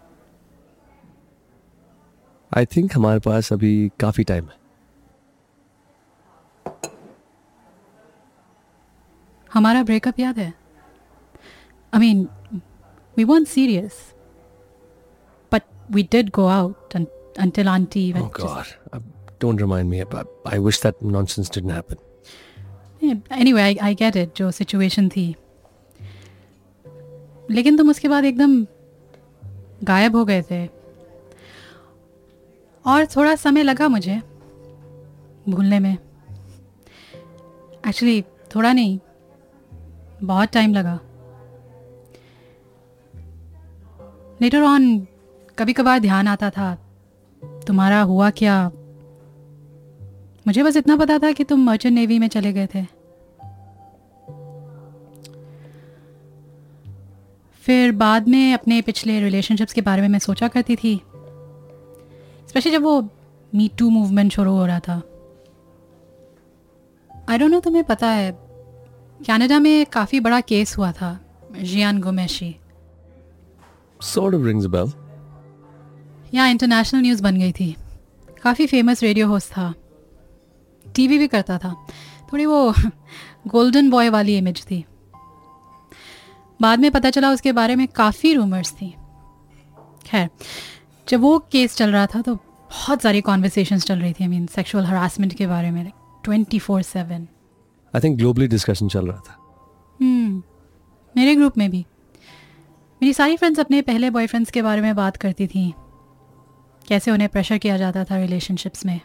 आई 2.57 2.67
थिंक 2.77 2.95
हमारे 2.97 3.21
पास 3.21 3.53
अभी 3.53 3.73
काफ़ी 4.01 4.25
टाइम 4.25 4.49
है 4.49 4.63
हमारा 9.51 9.83
ब्रेकअप 9.83 10.21
याद 10.21 10.39
है 10.39 10.53
I 11.93 12.01
mean 12.01 12.29
we 13.17 13.25
weren't 13.25 13.49
serious 13.49 13.99
but 15.53 15.63
we 15.91 16.03
did 16.13 16.31
go 16.31 16.47
out 16.47 16.97
until 17.43 17.69
auntie 17.69 18.13
went 18.15 18.37
just- 18.41 18.47
God! 18.47 18.67
Uh, 18.93 19.01
Don't 19.41 19.61
remind 19.61 19.91
me. 19.93 20.01
About, 20.01 20.29
I 20.47 20.59
wish 20.67 20.79
that 20.83 21.01
nonsense 21.15 21.49
didn't 21.57 21.75
happen. 21.77 21.99
Anyway 23.39 23.63
I 23.63 23.75
I 23.83 23.95
get 23.95 24.17
it 24.17 24.31
जो 24.37 24.51
situation 24.51 25.09
थी 25.09 25.25
लेकिन 27.51 27.77
तुम 27.77 27.91
उसके 27.91 28.09
बाद 28.09 28.25
एकदम 28.25 28.55
गायब 29.85 30.17
हो 30.17 30.25
गए 30.25 30.43
थे 30.51 30.61
और 32.87 33.07
थोड़ा 33.07 33.35
समय 33.35 33.63
लगा 33.63 33.89
मुझे 33.89 34.21
भूलने 35.49 35.79
में। 35.79 35.99
एक्चुअली 37.89 38.23
थोड़ा 38.23 38.73
नहीं, 38.73 38.99
बहुत 40.23 40.49
टाइम 40.49 40.75
लगा। 40.75 41.01
लेटर 44.43 44.63
ऑन 44.63 45.07
कभी 45.59 45.73
कभार 45.73 45.99
ध्यान 45.99 46.29
आता 46.29 46.51
था, 46.51 46.75
तुम्हारा 47.67 48.01
हुआ 48.01 48.31
क्या? 48.31 48.71
मुझे 50.47 50.63
बस 50.63 50.77
इतना 50.77 50.97
पता 50.97 51.19
था 51.19 51.33
कि 51.33 51.45
तुम 51.45 51.61
मर्चेंट 51.61 51.95
नेवी 51.95 52.19
में 52.19 52.29
चले 52.29 52.53
गए 52.53 52.67
थे। 52.67 52.85
फिर 57.63 57.93
बाद 57.93 58.29
में 58.29 58.55
अपने 58.55 58.83
पिछले 58.83 59.21
रिलेशनशिप्स 59.21 59.73
के 59.73 59.81
बारे 59.81 60.03
में 60.03 60.09
मैं 60.09 60.19
सोचा 60.19 60.49
करती 60.49 60.77
थी। 60.77 61.01
स्पेशली 62.55 62.73
जब 62.73 62.83
वो 62.83 63.09
मी 63.55 63.71
टू 63.79 63.91
मूवमेंट 63.91 64.33
शुरू 64.33 64.53
हो 64.53 64.67
रहा 64.67 64.81
था। 64.81 65.03
आई 67.29 67.39
डोंट 67.39 67.51
नो 67.51 67.61
तुम्हें 67.61 67.85
पता 67.85 68.09
है 68.09 68.33
कनाडा 69.27 69.59
में 69.59 69.87
काफ़ी 69.87 70.21
बड़ा 70.21 70.41
केस 70.41 70.79
हुआ 70.79 70.93
था 70.93 71.21
Jian 71.61 72.01
Ghomeshi 72.01 72.57
Sort 74.05 74.31
of 74.35 74.45
rings 74.45 74.67
a 74.67 74.75
bell. 74.75 74.91
यहाँ 76.35 76.49
इंटरनेशनल 76.51 77.01
न्यूज़ 77.01 77.23
बन 77.23 77.37
गई 77.37 77.53
थी। 77.53 77.77
काफ़ी 78.43 78.67
फ़ेमस 78.67 79.03
रेडियो 79.03 79.29
होस्ट 79.29 79.51
था। 79.51 79.75
टीवी 80.95 81.19
भी 81.19 81.29
करता 81.29 81.59
था। 81.59 81.87
थोड़ी 82.33 82.47
वो 82.47 82.75
गोल्डन 83.47 83.91
बॉय 83.91 84.09
वाली 84.09 84.39
इमेज 84.39 84.65
थी। 84.71 84.85
बाद 86.63 86.79
में 86.79 86.91
पता 86.91 87.11
चला 87.11 87.31
उसके 87.31 87.53
बारे 87.53 87.77
में 87.77 87.89
काफ़ी 87.89 88.35
रूमर्स 88.35 88.73
थी। 88.73 88.95
खैर 90.07 90.31
जब 91.09 91.21
वो 91.21 91.39
केस 91.53 91.77
चल 91.77 91.93
रहा 91.93 92.07
था 92.07 92.21
तो 92.23 92.35
बहुत 92.35 93.03
सारी 93.03 93.21
कॉन्वर्सेशन 93.21 93.79
चल 93.79 93.99
रही 93.99 94.13
थी 94.13 94.25
आई 94.25 94.29
मीन 94.29 94.47
सेक्सुअल 94.47 94.85
हरासमेंट 94.85 95.35
के 95.35 95.47
बारे 95.47 95.71
में 95.71 95.91
twenty 96.25 96.59
four 96.59 96.83
seven 96.83 97.27
I 97.95 98.01
think 98.01 98.19
globally 98.19 98.47
discussion 98.47 98.89
चल 98.89 99.07
रहा 99.07 99.21
था. 99.21 99.37
हम्म 100.01 100.43
मेरे 101.17 101.35
ग्रुप 101.35 101.59
में 101.59 101.71
भी। 101.71 101.85
मेरी 103.03 103.13
सारी 103.13 103.37
फ्रेंड्स 103.37 103.61
अपने 103.61 103.83
पहले 103.83 104.11
बॉयफ्रेंड्स 104.11 104.51
के 104.51 104.63
बारे 104.63 104.81
में 104.81 104.95
बात 104.97 105.17
करती 105.17 105.47
थी। 105.47 105.73
कैसे 106.89 107.11
उन्हें 107.11 107.29
प्रेशर 107.29 107.59
किया 107.59 107.77
जाता 107.79 108.05
था 108.05 108.17
रिलेशनशिप्स 108.17 108.87
में। 108.87 109.01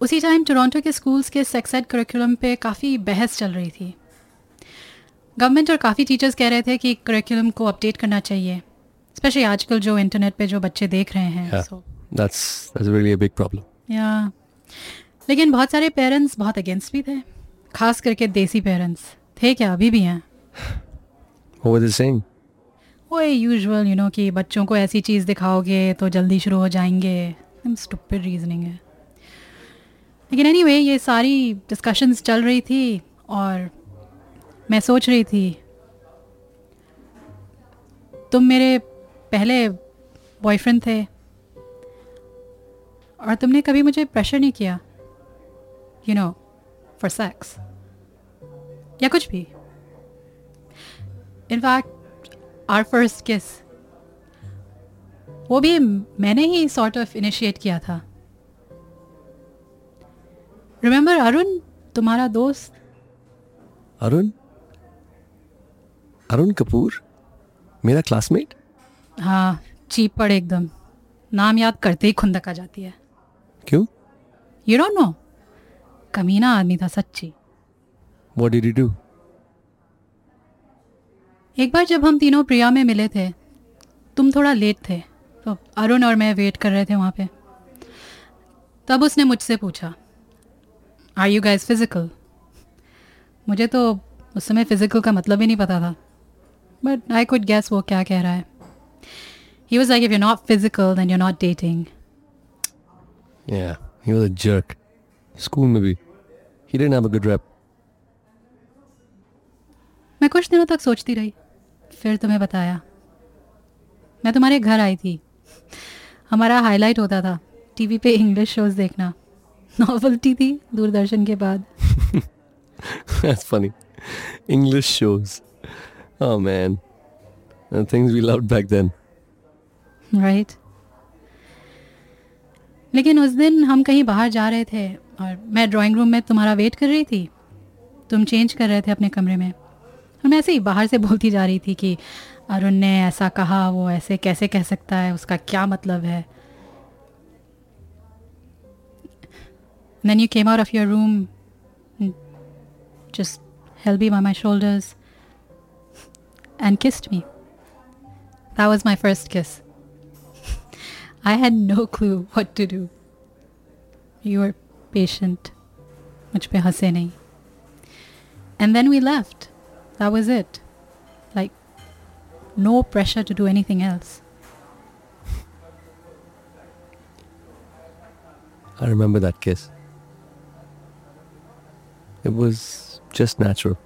उसी 0.00 0.20
टाइम 0.20 0.44
टोरंटो 0.44 0.80
के 0.80 0.92
स्कूल्स 0.92 1.30
के 1.30 1.44
सेक्स 1.44 1.74
एड 1.74 1.86
करिकुलम 1.86 2.34
पे 2.34 2.54
काफ़ी 2.56 2.98
बहस 2.98 3.36
चल 3.38 3.52
रही 3.52 3.70
थी। 3.70 3.94
गवर्नमेंट 5.38 5.70
और 5.70 5.76
काफ़ी 5.76 6.04
टीचर्स 6.04 6.34
कह 6.34 6.48
रहे 6.48 6.62
थे 6.62 6.76
कि 6.78 6.94
करिकुलम 7.06 7.50
को 7.50 7.64
अपडेट 7.64 7.96
करना 7.96 8.20
चाहिए। 8.20 8.60
स्पेशली 9.22 9.42
आजकल 9.42 9.80
जो 9.80 9.98
इंटरनेट 9.98 10.34
पे 10.34 10.46
जो 10.46 10.60
बच्चे 10.60 10.88
देख 10.88 11.14
रहे 11.14 11.24
हैं 11.24 11.62
That's 12.14 12.66
that's 12.66 12.88
really 12.88 13.16
a 13.16 13.22
big 13.22 13.30
problem. 13.40 13.60
या 13.90 14.32
लेकिन 15.28 15.50
बहुत 15.50 15.70
सारे 15.70 15.88
पेरेंट्स 15.88 16.38
बहुत 16.38 16.58
अगेंस्ट 16.58 16.92
भी 16.92 17.02
थे 17.02 17.22
खास 17.74 18.00
करके 18.00 18.26
देसी 18.26 18.60
पेरेंट्स 18.60 19.02
थे 19.42 19.54
क्या? 19.54 19.72
अभी 19.72 19.90
भी 19.90 20.00
हैं? 20.00 20.22
What 21.58 21.66
were 21.66 21.86
they 21.86 22.00
saying? 22.00 22.22
वो 23.12 23.20
यूजुअल 23.20 23.86
यू 23.86 23.94
नो 23.94 24.10
कि 24.10 24.30
बच्चों 24.30 24.66
को 24.66 24.76
ऐसी 24.76 25.00
चीज़ 25.00 25.26
दिखाओगे 25.26 25.94
तो 25.94 26.08
जल्दी 26.08 26.40
शुरू 26.40 26.56
हो 26.56 26.68
जाएँगे. 26.68 27.36
स्टुपिड 27.68 28.22
रीजनिंग 28.22 28.64
है. 28.64 28.80
लेकिन 30.32 30.46
एनी 30.46 30.58
anyway, 30.58 30.80
ये 30.80 30.98
सारी 30.98 31.54
डिस्कशंस 31.54 32.22
चल 32.22 32.44
रही 32.44 32.60
थी 32.60 33.02
और 33.28 33.70
मैं 34.70 34.80
सोच 34.80 35.08
रही 35.08 35.24
थी 35.24 35.56
तुम 38.32 38.44
मेरे 38.44 38.91
पहले 39.32 39.68
बॉयफ्रेंड 40.42 40.80
थे। 40.86 41.02
और 43.20 43.34
तुमने 43.34 43.60
कभी 43.60 43.82
मुझे 43.82 44.04
प्रेशर 44.04 44.38
नहीं 44.38 44.52
किया? 44.52 44.78
यू 46.08 46.14
नो 46.14 46.30
फॉर 47.00 47.10
सेक्स 47.10 47.54
या 49.02 49.08
कुछ 49.08 49.28
भी। 49.28 49.46
इनफैक्ट 51.50 52.36
आर 52.70 52.82
फ़र्स्ट 52.82 53.24
किस 53.26 53.42
वो 55.50 55.60
भी 55.60 55.78
मैंने 56.20 56.44
ही 56.44 56.68
सॉर्ट 56.68 56.98
ऑफ़ 56.98 57.16
इनिशिएट 57.16 57.58
किया 57.58 57.78
था। 57.78 58.00
रिमेंबर 60.84 61.16
अरुण 61.16 61.58
तुम्हारा 61.94 62.28
दोस्त? 62.28 62.72
अरुण 64.00 64.30
अरुण 66.30 66.50
कपूर 66.50 67.02
मेरा 67.84 68.00
क्लासमेट 68.00 68.54
हाँ 69.22 69.60
चीप 69.90 70.14
पड़े 70.18 70.36
एकदम। 70.36 70.68
नाम 71.32 71.58
याद 71.58 71.76
करते 71.82 72.06
ही 72.06 72.12
खुंदक 72.12 72.48
आ 72.48 72.52
जाती 72.52 72.82
है। 72.82 72.92
क्यों? 73.64 73.84
यू 74.66 74.78
डोंट 74.78 74.92
नो 74.94 75.14
कमीना 76.14 76.50
आदमी 76.52 76.76
था 76.76 76.88
सच्ची। 76.88 77.32
What 78.36 78.52
did 78.52 78.64
he 78.64 78.72
do? 78.74 78.90
एक 81.58 81.72
बार 81.72 81.84
जब 81.86 82.04
हम 82.04 82.18
तीनों 82.18 82.42
प्रिया 82.44 82.70
में 82.70 82.82
मिले 82.84 83.08
थे 83.08 83.28
तुम 84.16 84.30
थोड़ा 84.30 84.52
लेट 84.52 84.76
थे 84.88 84.98
तो 85.46 85.56
अरुण 85.76 86.04
और 86.04 86.16
मैं 86.16 86.32
वेट 86.34 86.56
कर 86.56 86.70
रहे 86.70 86.84
थे 86.84 86.94
वहाँ 86.94 87.12
पे। 87.16 87.28
तब 88.88 89.02
उसने 89.02 89.24
मुझसे 89.24 89.56
पूछा 89.56 89.92
आर 91.16 91.28
यू 91.28 91.42
गाइज़ 91.42 91.66
फ़िज़िकल 91.66 92.08
मुझे 93.46 93.66
तो 93.66 93.98
उस 94.36 94.44
समय 94.44 94.64
फ़िज़िकल 94.64 95.00
का 95.00 95.12
मतलब 95.12 95.40
ही 95.40 95.46
नहीं 95.46 95.56
पता 95.56 95.80
था। 95.80 95.94
बट 96.82 97.12
आई 97.12 97.24
कुड 97.24 97.44
गैस 97.44 97.72
वो 97.72 97.80
क्या 97.82 98.02
कह 98.02 98.22
रहा 98.22 98.32
है। 98.32 98.44
He 99.71 99.77
was 99.77 99.89
like 99.89 100.03
if 100.03 100.11
you 100.11 100.17
not 100.17 100.45
physical 100.47 100.95
then 100.95 101.09
you 101.09 101.17
not 101.17 101.39
dating 101.41 101.85
Yeah, 103.47 103.75
he 104.05 104.13
was 104.13 104.23
a 104.23 104.29
jerk. 104.43 104.73
School 105.35 105.67
में 105.73 105.81
भी. 105.81 105.93
He 106.71 106.79
didn't 106.79 106.95
have 106.95 107.05
a 107.09 107.11
good 107.11 107.27
rep. 107.29 107.41
मैं 110.21 110.29
कुछ 110.29 110.49
दिनों 110.49 110.65
तक 110.65 110.81
सोचती 110.81 111.13
रही 111.13 111.33
फिर 112.01 112.17
तुम्हें 112.17 112.39
बताया 112.39 112.79
मैं 114.25 114.33
तुम्हारे 114.33 114.59
घर 114.59 114.79
आई 114.79 114.95
थी 115.03 115.19
हमारा 116.29 116.59
हाईलाइट 116.59 116.99
होता 116.99 117.21
था 117.21 117.37
टीवी 117.77 117.97
पे 118.03 118.11
इंग्लिश 118.15 118.53
शोज 118.53 118.73
देखना 118.75 119.11
नॉवल्टी 119.79 120.33
थी 120.35 120.51
दूरदर्शन 120.75 121.25
के 121.25 121.35
बाद 121.45 121.63
That's 123.21 123.43
funny. 123.51 123.69
English 124.55 124.89
shows. 124.97 125.31
Oh 126.25 126.35
man. 126.47 126.75
The 127.71 127.85
things 127.93 128.13
we 128.17 128.21
loved 128.21 128.47
back 128.51 128.67
then. 128.73 128.91
Right 130.14 130.52
लेकिन 132.94 133.18
उस 133.18 133.30
दिन 133.30 133.64
हम 133.64 133.82
कहीं 133.82 134.04
बाहर 134.04 134.28
जा 134.28 134.48
रहे 134.48 134.64
थे 134.64 134.94
और 134.94 135.44
मैं 135.46 135.70
ड्राइंग 135.70 135.96
रूम 135.96 136.08
में 136.08 136.22
तुम्हारा 136.22 136.52
वेट 136.52 136.74
कर 136.74 136.88
रही 136.88 137.04
थी। 137.04 137.28
तुम 138.10 138.24
चेंज 138.24 138.52
कर 138.52 138.68
रहे 138.68 138.80
थे 138.80 138.90
अपने 138.90 139.08
कमरे 139.08 139.36
में। 139.36 139.52
और 139.52 140.28
मैं 140.28 140.38
ऐसे 140.38 140.52
ही 140.52 140.60
बाहर 140.60 140.86
से 140.86 140.98
बोलती 140.98 141.30
जा 141.30 141.46
रही 141.46 141.58
थी 141.58 141.74
कि 141.74 141.98
अरुण 142.50 142.70
ने 142.70 143.04
ऐसा 143.04 143.28
कहा, 143.28 143.70
वो 143.70 143.90
ऐसे 143.90 144.16
कैसे 144.16 144.48
कह 144.48 144.62
सकता 144.62 144.96
है, 144.96 145.14
उसका 145.14 145.36
क्या 145.36 145.66
मतलब 145.66 146.04
है? 146.04 146.24
You 150.04 150.28
came 150.28 150.48
out 150.48 150.60
of 150.60 150.74
your 150.74 150.86
room 150.86 151.28
and 152.00 152.12
just 153.12 153.40
held 153.84 154.00
me 154.00 154.10
by 154.10 154.20
my 154.20 154.32
shoulders 154.32 154.94
and 156.60 156.80
kissed 156.80 157.10
me. 157.12 157.22
That 158.56 158.66
was 158.66 158.84
my 158.84 158.96
first 158.96 159.30
kiss. 159.30 159.71
I 161.23 161.33
had 161.33 161.53
no 161.53 161.87
clue 161.87 162.27
what 162.33 162.55
to 162.55 162.67
do. 162.67 162.89
You 164.21 164.39
were 164.39 164.55
patient. 164.91 165.51
मुझ 166.35 166.47
पे 166.47 166.57
हंसे 166.59 166.91
नहीं. 166.91 167.11
And 168.59 168.75
then 168.75 168.89
we 168.89 168.99
left. 168.99 169.49
That 169.97 170.11
was 170.11 170.27
it. 170.27 170.59
Like, 171.35 171.51
no 172.55 172.83
pressure 172.83 173.23
to 173.23 173.33
do 173.33 173.47
anything 173.47 173.81
else. 173.81 174.21
I 178.79 178.87
remember 178.87 179.19
that 179.19 179.41
kiss. 179.41 179.69
It 182.23 182.33
was 182.33 183.01
just 183.11 183.39
natural. 183.39 183.77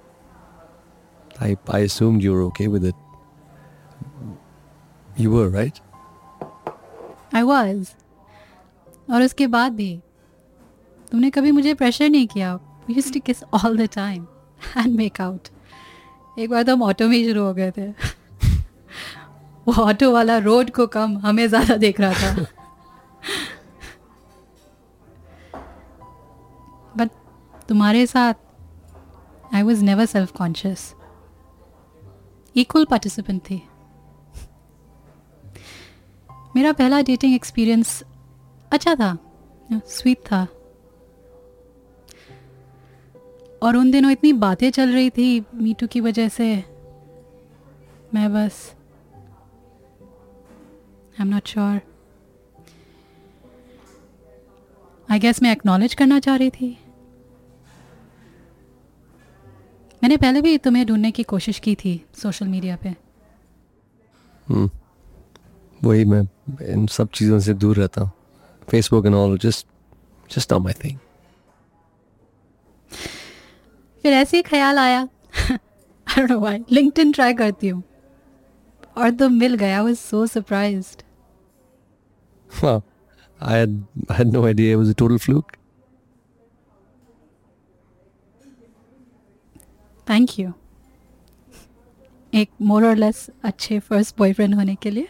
I, 1.40 1.56
I 1.68 1.78
assumed 1.80 2.22
you 2.22 2.32
were 2.32 2.42
okay 2.44 2.68
with 2.68 2.84
it. 2.84 2.94
You 5.16 5.30
were, 5.30 5.48
right? 5.48 5.80
I 7.37 7.43
was. 7.43 7.93
और 9.09 9.21
उसके 9.23 9.47
बाद 9.47 9.71
भी, 9.73 9.99
तुमने 11.11 11.29
कभी 11.29 11.51
मुझे 11.51 11.73
pressure 11.73 12.09
नहीं 12.09 12.27
किया। 12.27 12.53
We 12.55 12.93
used 12.93 13.13
to 13.13 13.19
kiss 13.25 13.43
all 13.43 13.77
the 13.77 13.89
time 13.93 14.25
and 14.77 14.95
make 14.95 15.21
out 15.21 15.47
एक 16.37 16.49
बार 16.49 16.63
तो 16.63 16.73
हम 16.73 16.83
ऑटो 16.83 17.07
में 17.07 17.15
ही 17.17 17.23
शुरू 17.25 17.43
हो 17.43 17.53
गए 17.53 17.71
थे। 17.71 17.87
वो 19.67 19.73
ऑटो 19.83 20.11
वाला 20.13 20.37
रोड 20.39 20.69
को 20.71 20.87
कम 20.87 21.17
हमें 21.17 21.47
ज़्यादा 21.47 21.75
देख 21.77 21.99
रहा 21.99 22.13
था। 22.13 22.45
बट 26.97 27.09
तुम्हारे 27.69 28.05
साथ 28.07 29.53
I 29.55 29.61
was 29.63 29.83
never 29.83 30.05
self 30.05 30.31
conscious 30.37 30.93
equal 32.55 32.85
participant 32.85 33.41
थी। 33.41 33.61
मेरा 36.57 36.71
पहला 36.73 36.99
डेटिंग 37.01 37.33
एक्सपीरियंस 37.35 37.89
अच्छा 38.71 38.93
था 38.95 39.17
स्वीट 39.71 40.17
था। 40.25 40.47
और 43.61 43.75
उन 43.75 43.91
दिनों 43.91 44.11
इतनी 44.11 44.31
बातें 44.35 44.69
चल 44.71 44.93
रही 44.93 45.09
थी 45.09 45.27
मीटू 45.55 45.87
की 45.87 45.99
वजह 46.01 46.29
से, 46.29 46.47
मैं 48.13 48.31
बस 48.33 48.55
I 51.11 51.21
am 51.21 51.27
not 51.27 51.47
sure 51.47 51.79
I 55.09 55.19
guess 55.19 55.41
मैं 55.43 55.51
एक्नॉलेज 55.51 55.93
करना 55.93 56.19
चाह 56.19 56.35
रही 56.35 56.49
थी। 56.49 56.69
मैंने 60.01 60.17
पहले 60.17 60.41
भी 60.41 60.57
तुम्हें 60.57 60.85
ढूँढने 60.87 61.11
की 61.11 61.23
कोशिश 61.25 61.59
की 61.59 61.75
थी 61.75 61.95
सोशल 62.15 62.47
मीडिया 62.47 62.75
पे। 62.75 62.95
हम्म। 64.47 64.69
वही 65.83 66.05
मैं 66.05 66.21
इन 66.73 66.85
सब 66.87 67.09
चीज़ों 67.13 67.39
से 67.39 67.53
दूर 67.53 67.77
रहता 67.77 68.01
हूँ। 68.01 68.11
Facebook 68.67 69.05
and 69.05 69.15
all 69.15 69.37
just 69.37 69.67
just 70.29 70.53
not 70.53 70.61
my 70.61 70.73
thing 70.83 70.97
फिर 74.03 74.13
ऐसे 74.13 74.37
ही 74.37 74.43
ख्याल 74.43 74.79
आया। 74.79 75.01
I 75.01 76.15
don't 76.17 76.31
know 76.31 76.39
why 76.39 76.63
LinkedIn 76.71 77.11
try 77.11 77.33
करती 77.33 77.67
हूँ। 77.67 77.83
और 78.97 79.11
तो 79.11 79.29
मिल 79.29 79.55
गया। 79.55 79.81
Was 79.83 79.95
so 79.97 80.25
surprised 80.27 81.01
Wow. 82.51 82.81
I 83.41 83.55
had 83.55 83.73
I 84.09 84.13
had 84.17 84.29
no 84.33 84.41
idea 84.45 84.75
it 84.75 84.79
was 84.79 84.89
a 84.89 84.93
total 84.99 85.19
fluke. 85.23 85.51
Thank 90.07 90.39
you 90.39 90.51
एक 92.33 92.49
मोर 92.61 92.85
और 92.87 92.95
लेस 92.95 93.29
अच्छे 93.45 93.79
फ़र्स्ट 93.79 94.17
बॉयफ्रेंड 94.17 94.55
होने 94.55 94.75
के 94.75 94.91
लिए। 94.91 95.07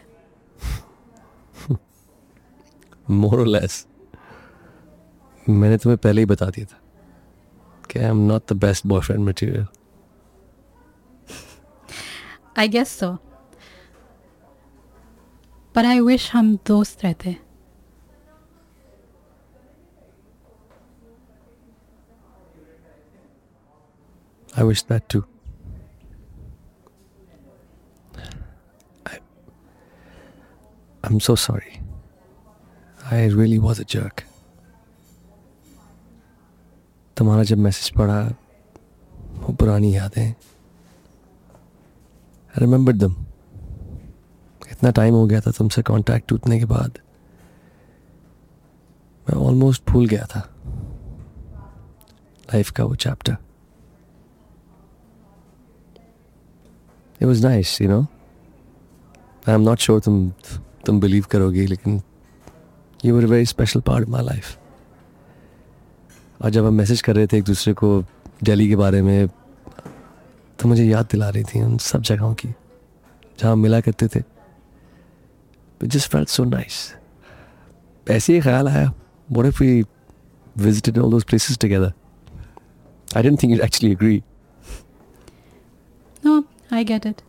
More 3.22 3.40
or 3.40 3.48
less. 3.48 3.86
मैंने 5.50 5.78
तुम्हें 5.78 5.98
पहले 6.04 6.22
ही 6.22 6.26
बता 6.26 6.46
दिया 6.46 6.66
था 6.66 6.80
कि 7.92 8.00
I 8.00 8.06
am 8.06 8.18
not 8.28 8.54
the 8.54 8.56
best 8.64 8.86
boyfriend 8.88 9.24
material 9.28 9.66
I 12.58 12.68
guess 12.68 12.90
so 13.00 13.12
पर 15.76 15.86
आई 15.86 16.00
विश 16.00 16.30
हम 16.34 16.56
दोस्त 16.68 17.04
रहते 17.04 17.36
I 24.50 24.66
wish 24.66 24.84
that 24.90 25.08
too. 25.14 25.24
I'm 31.08 31.20
so 31.20 31.36
sorry. 31.36 31.84
I 33.12 33.20
really 33.34 33.60
was 33.60 33.80
a 33.80 33.86
jerk. 33.96 34.24
तुम्हारा 37.18 37.44
जब 37.44 37.58
मैसेज 37.58 37.90
पढ़ा 37.90 38.22
वो 39.14 39.54
पुरानी 39.54 39.96
यादें। 39.96 40.28
आई 40.28 40.34
रिमेंबर 42.58 42.94
दम 42.94 43.16
इतना 44.72 44.92
टाइम 44.92 45.14
हो 45.14 45.28
गया 45.28 45.42
था 45.42 45.52
तुमसे 45.52 45.82
कांटेक्ट 45.82 46.28
टूटने 46.28 46.60
के 46.60 46.66
बाद। 46.66 47.00
मैं 49.30 49.36
ऑलमोस्ट 49.36 49.90
भूल 49.90 50.08
गया 50.08 50.26
था। 50.26 50.54
लाइफ 52.54 52.72
का 52.72 52.84
वो 52.84 52.96
chapter 52.96 53.38
It 57.24 57.24
was 57.24 57.46
nice, 57.46 57.82
no 57.82 58.02
I 59.50 59.54
am 59.54 59.62
not 59.62 59.78
sure 59.78 60.00
तुम 60.00 60.34
तुम 60.88 61.00
बिलीव 61.00 61.26
करोगे, 61.32 61.66
लेकिन 61.66 62.02
you 63.06 63.16
were 63.16 63.26
very 63.26 63.46
special 63.46 63.82
part 63.82 64.04
of 64.04 64.12
my 64.12 64.24
life 64.24 64.58
और 66.42 66.50
जब 66.50 66.66
हम 66.66 66.74
मैसेज 66.74 67.02
कर 67.02 67.16
रहे 67.16 67.28
थे 67.28 67.38
एक 67.38 67.44
दूसरे 67.44 67.74
को 67.74 67.90
डेली 68.44 68.68
के 68.70 68.76
बारे 68.76 69.02
में 69.02 69.28
तो 70.60 70.68
मुझे 70.70 70.84
याद 70.86 71.08
दिला 71.12 71.30
रही 71.30 71.44
थी 71.44 71.62
उन 71.62 71.78
सब 71.78 72.02
जगहों 72.02 72.34
की, 72.34 72.50
जहाँ 73.40 73.56
मिला 73.56 73.80
करते 73.82 74.08
थे। 74.08 74.22
जस्ट 75.82 76.12
फेल्ट 76.12 76.30
सो 76.30 76.44
नाइस 76.46 76.76
ऐसे 78.08 78.34
ही 78.34 78.42
ख्याल 78.42 78.68
आया। 78.68 78.92
बोरे 79.30 79.50
we 79.50 79.82
visited 80.58 80.98
all 80.98 81.12
those 81.12 81.24
places 81.24 81.58
together 81.58 81.94
I 83.16 83.24
don't 83.24 83.42
think 83.44 83.54
you 83.54 83.60
actually 83.66 83.92
agree 83.94 84.22
no 86.24 86.44
I 86.74 86.86
get 86.86 87.06
it 87.06 87.22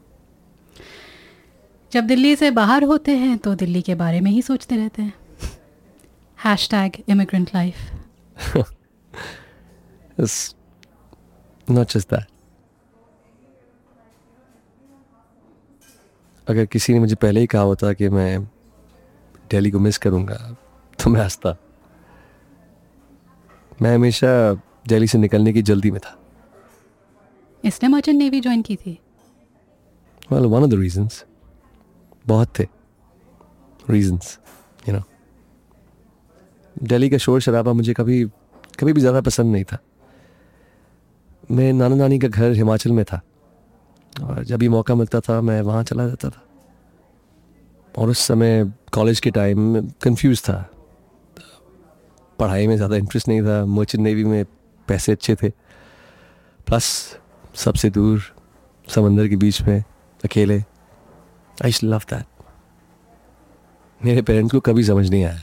जब 1.93 2.07
दिल्ली 2.07 2.37
से 2.37 2.51
बाहर 2.51 2.85
होते 2.85 3.17
हैं 3.17 3.39
तो 3.39 3.55
दिल्ली 3.55 3.83
के 3.83 3.95
बारे 3.95 4.21
में 4.21 4.31
ही 4.31 4.43
सोचते 4.43 4.77
रहते 4.77 5.03
हैं। 5.03 5.13
Hashtag 6.71 6.97
immigrant 7.09 7.51
life 7.55 7.77
It's 10.21 10.55
not 11.69 11.87
just 11.87 12.09
that. 12.11 12.25
अगर 16.49 16.67
किसी 16.67 16.93
ने 16.93 17.01
मुझे 17.01 17.15
पहले 17.15 17.41
ही 17.41 17.47
कहा 17.47 17.63
होता 17.63 17.93
कि 17.93 18.09
मैं 18.09 18.45
दिल्ली 19.51 19.71
को 19.71 19.79
मिस 19.79 19.99
करूँगा 19.99 20.37
तो 20.99 21.11
मैं 21.11 21.21
हंसता। 21.21 21.57
मैं 23.83 23.95
हमेशा 23.95 24.31
दिल्ली 24.89 25.07
से 25.07 25.19
निकलने 25.19 25.53
की 25.53 25.63
जल्दी 25.63 25.91
में 25.91 26.01
था। 26.01 26.19
इसने 27.65 27.89
मर्चेंट 27.89 28.19
नेवी 28.19 28.41
ज्वाइन 28.41 28.63
की 28.63 28.77
थी। 28.77 28.99
Well 30.33 30.45
one 30.45 30.63
of 30.63 30.71
the 30.71 30.75
reasons 30.75 31.25
बहुत 32.29 32.59
थे 32.59 32.67
रीजंस 33.91 34.39
यू 34.89 34.95
नो 34.95 35.03
दिल्ली 36.77 37.09
का 37.11 37.19
शोर 37.19 37.41
शराबा 37.41 37.73
मुझे 37.73 37.93
कभी 37.95 38.25
कभी 38.79 38.93
भी 38.93 39.01
ज़्यादा 39.01 39.21
पसंद 39.21 39.53
नहीं 39.53 39.65
था। 39.65 39.79
मेरे 41.51 41.73
नाना 41.73 41.95
नानी 41.97 42.19
का 42.19 42.29
घर 42.29 42.53
हिमाचल 42.53 42.93
में 42.93 43.05
था, 43.05 43.21
और 44.13 44.45
जब 44.45 44.59
भी 44.59 44.69
मौका 44.69 44.95
मिलता 44.95 45.21
था, 45.21 45.41
मैं 45.41 45.61
वहाँ 45.63 45.83
चला 45.85 46.07
जाता 46.09 46.29
था। 46.29 46.43
और 47.95 48.09
उस 48.09 48.19
समय 48.21 48.65
कॉलेज 48.93 49.21
के 49.21 49.31
टाइम 49.31 49.81
कंफ्यूज 50.03 50.43
था। 50.43 50.59
पढ़ाई 52.39 52.67
में 52.67 52.77
ज़्यादा 52.77 52.97
इंटरेस्ट 52.97 53.29
नहीं 53.29 53.43
था 53.43 53.65
मर्चेंट 53.67 54.03
नेवी 54.05 54.25
में 54.25 54.45
पैसे 54.89 55.13
अच्छे 55.13 55.35
थे। 55.35 55.49
प्लस 56.67 56.87
सबसे 57.57 57.91
दूर, 57.91 58.23
समंदर 58.89 59.29
के 59.29 59.37
बीच 59.37 59.63
में, 59.63 59.83
अकेले। 60.25 60.63
आई 61.59 61.73
लव 61.85 62.03
दैट 62.11 62.27
मेरे 64.01 64.23
पेरेंट्स 64.23 64.53
को 64.53 64.61
कभी 64.61 64.85
समझ 64.85 65.09
नहीं 65.11 65.25
आया। 65.25 65.41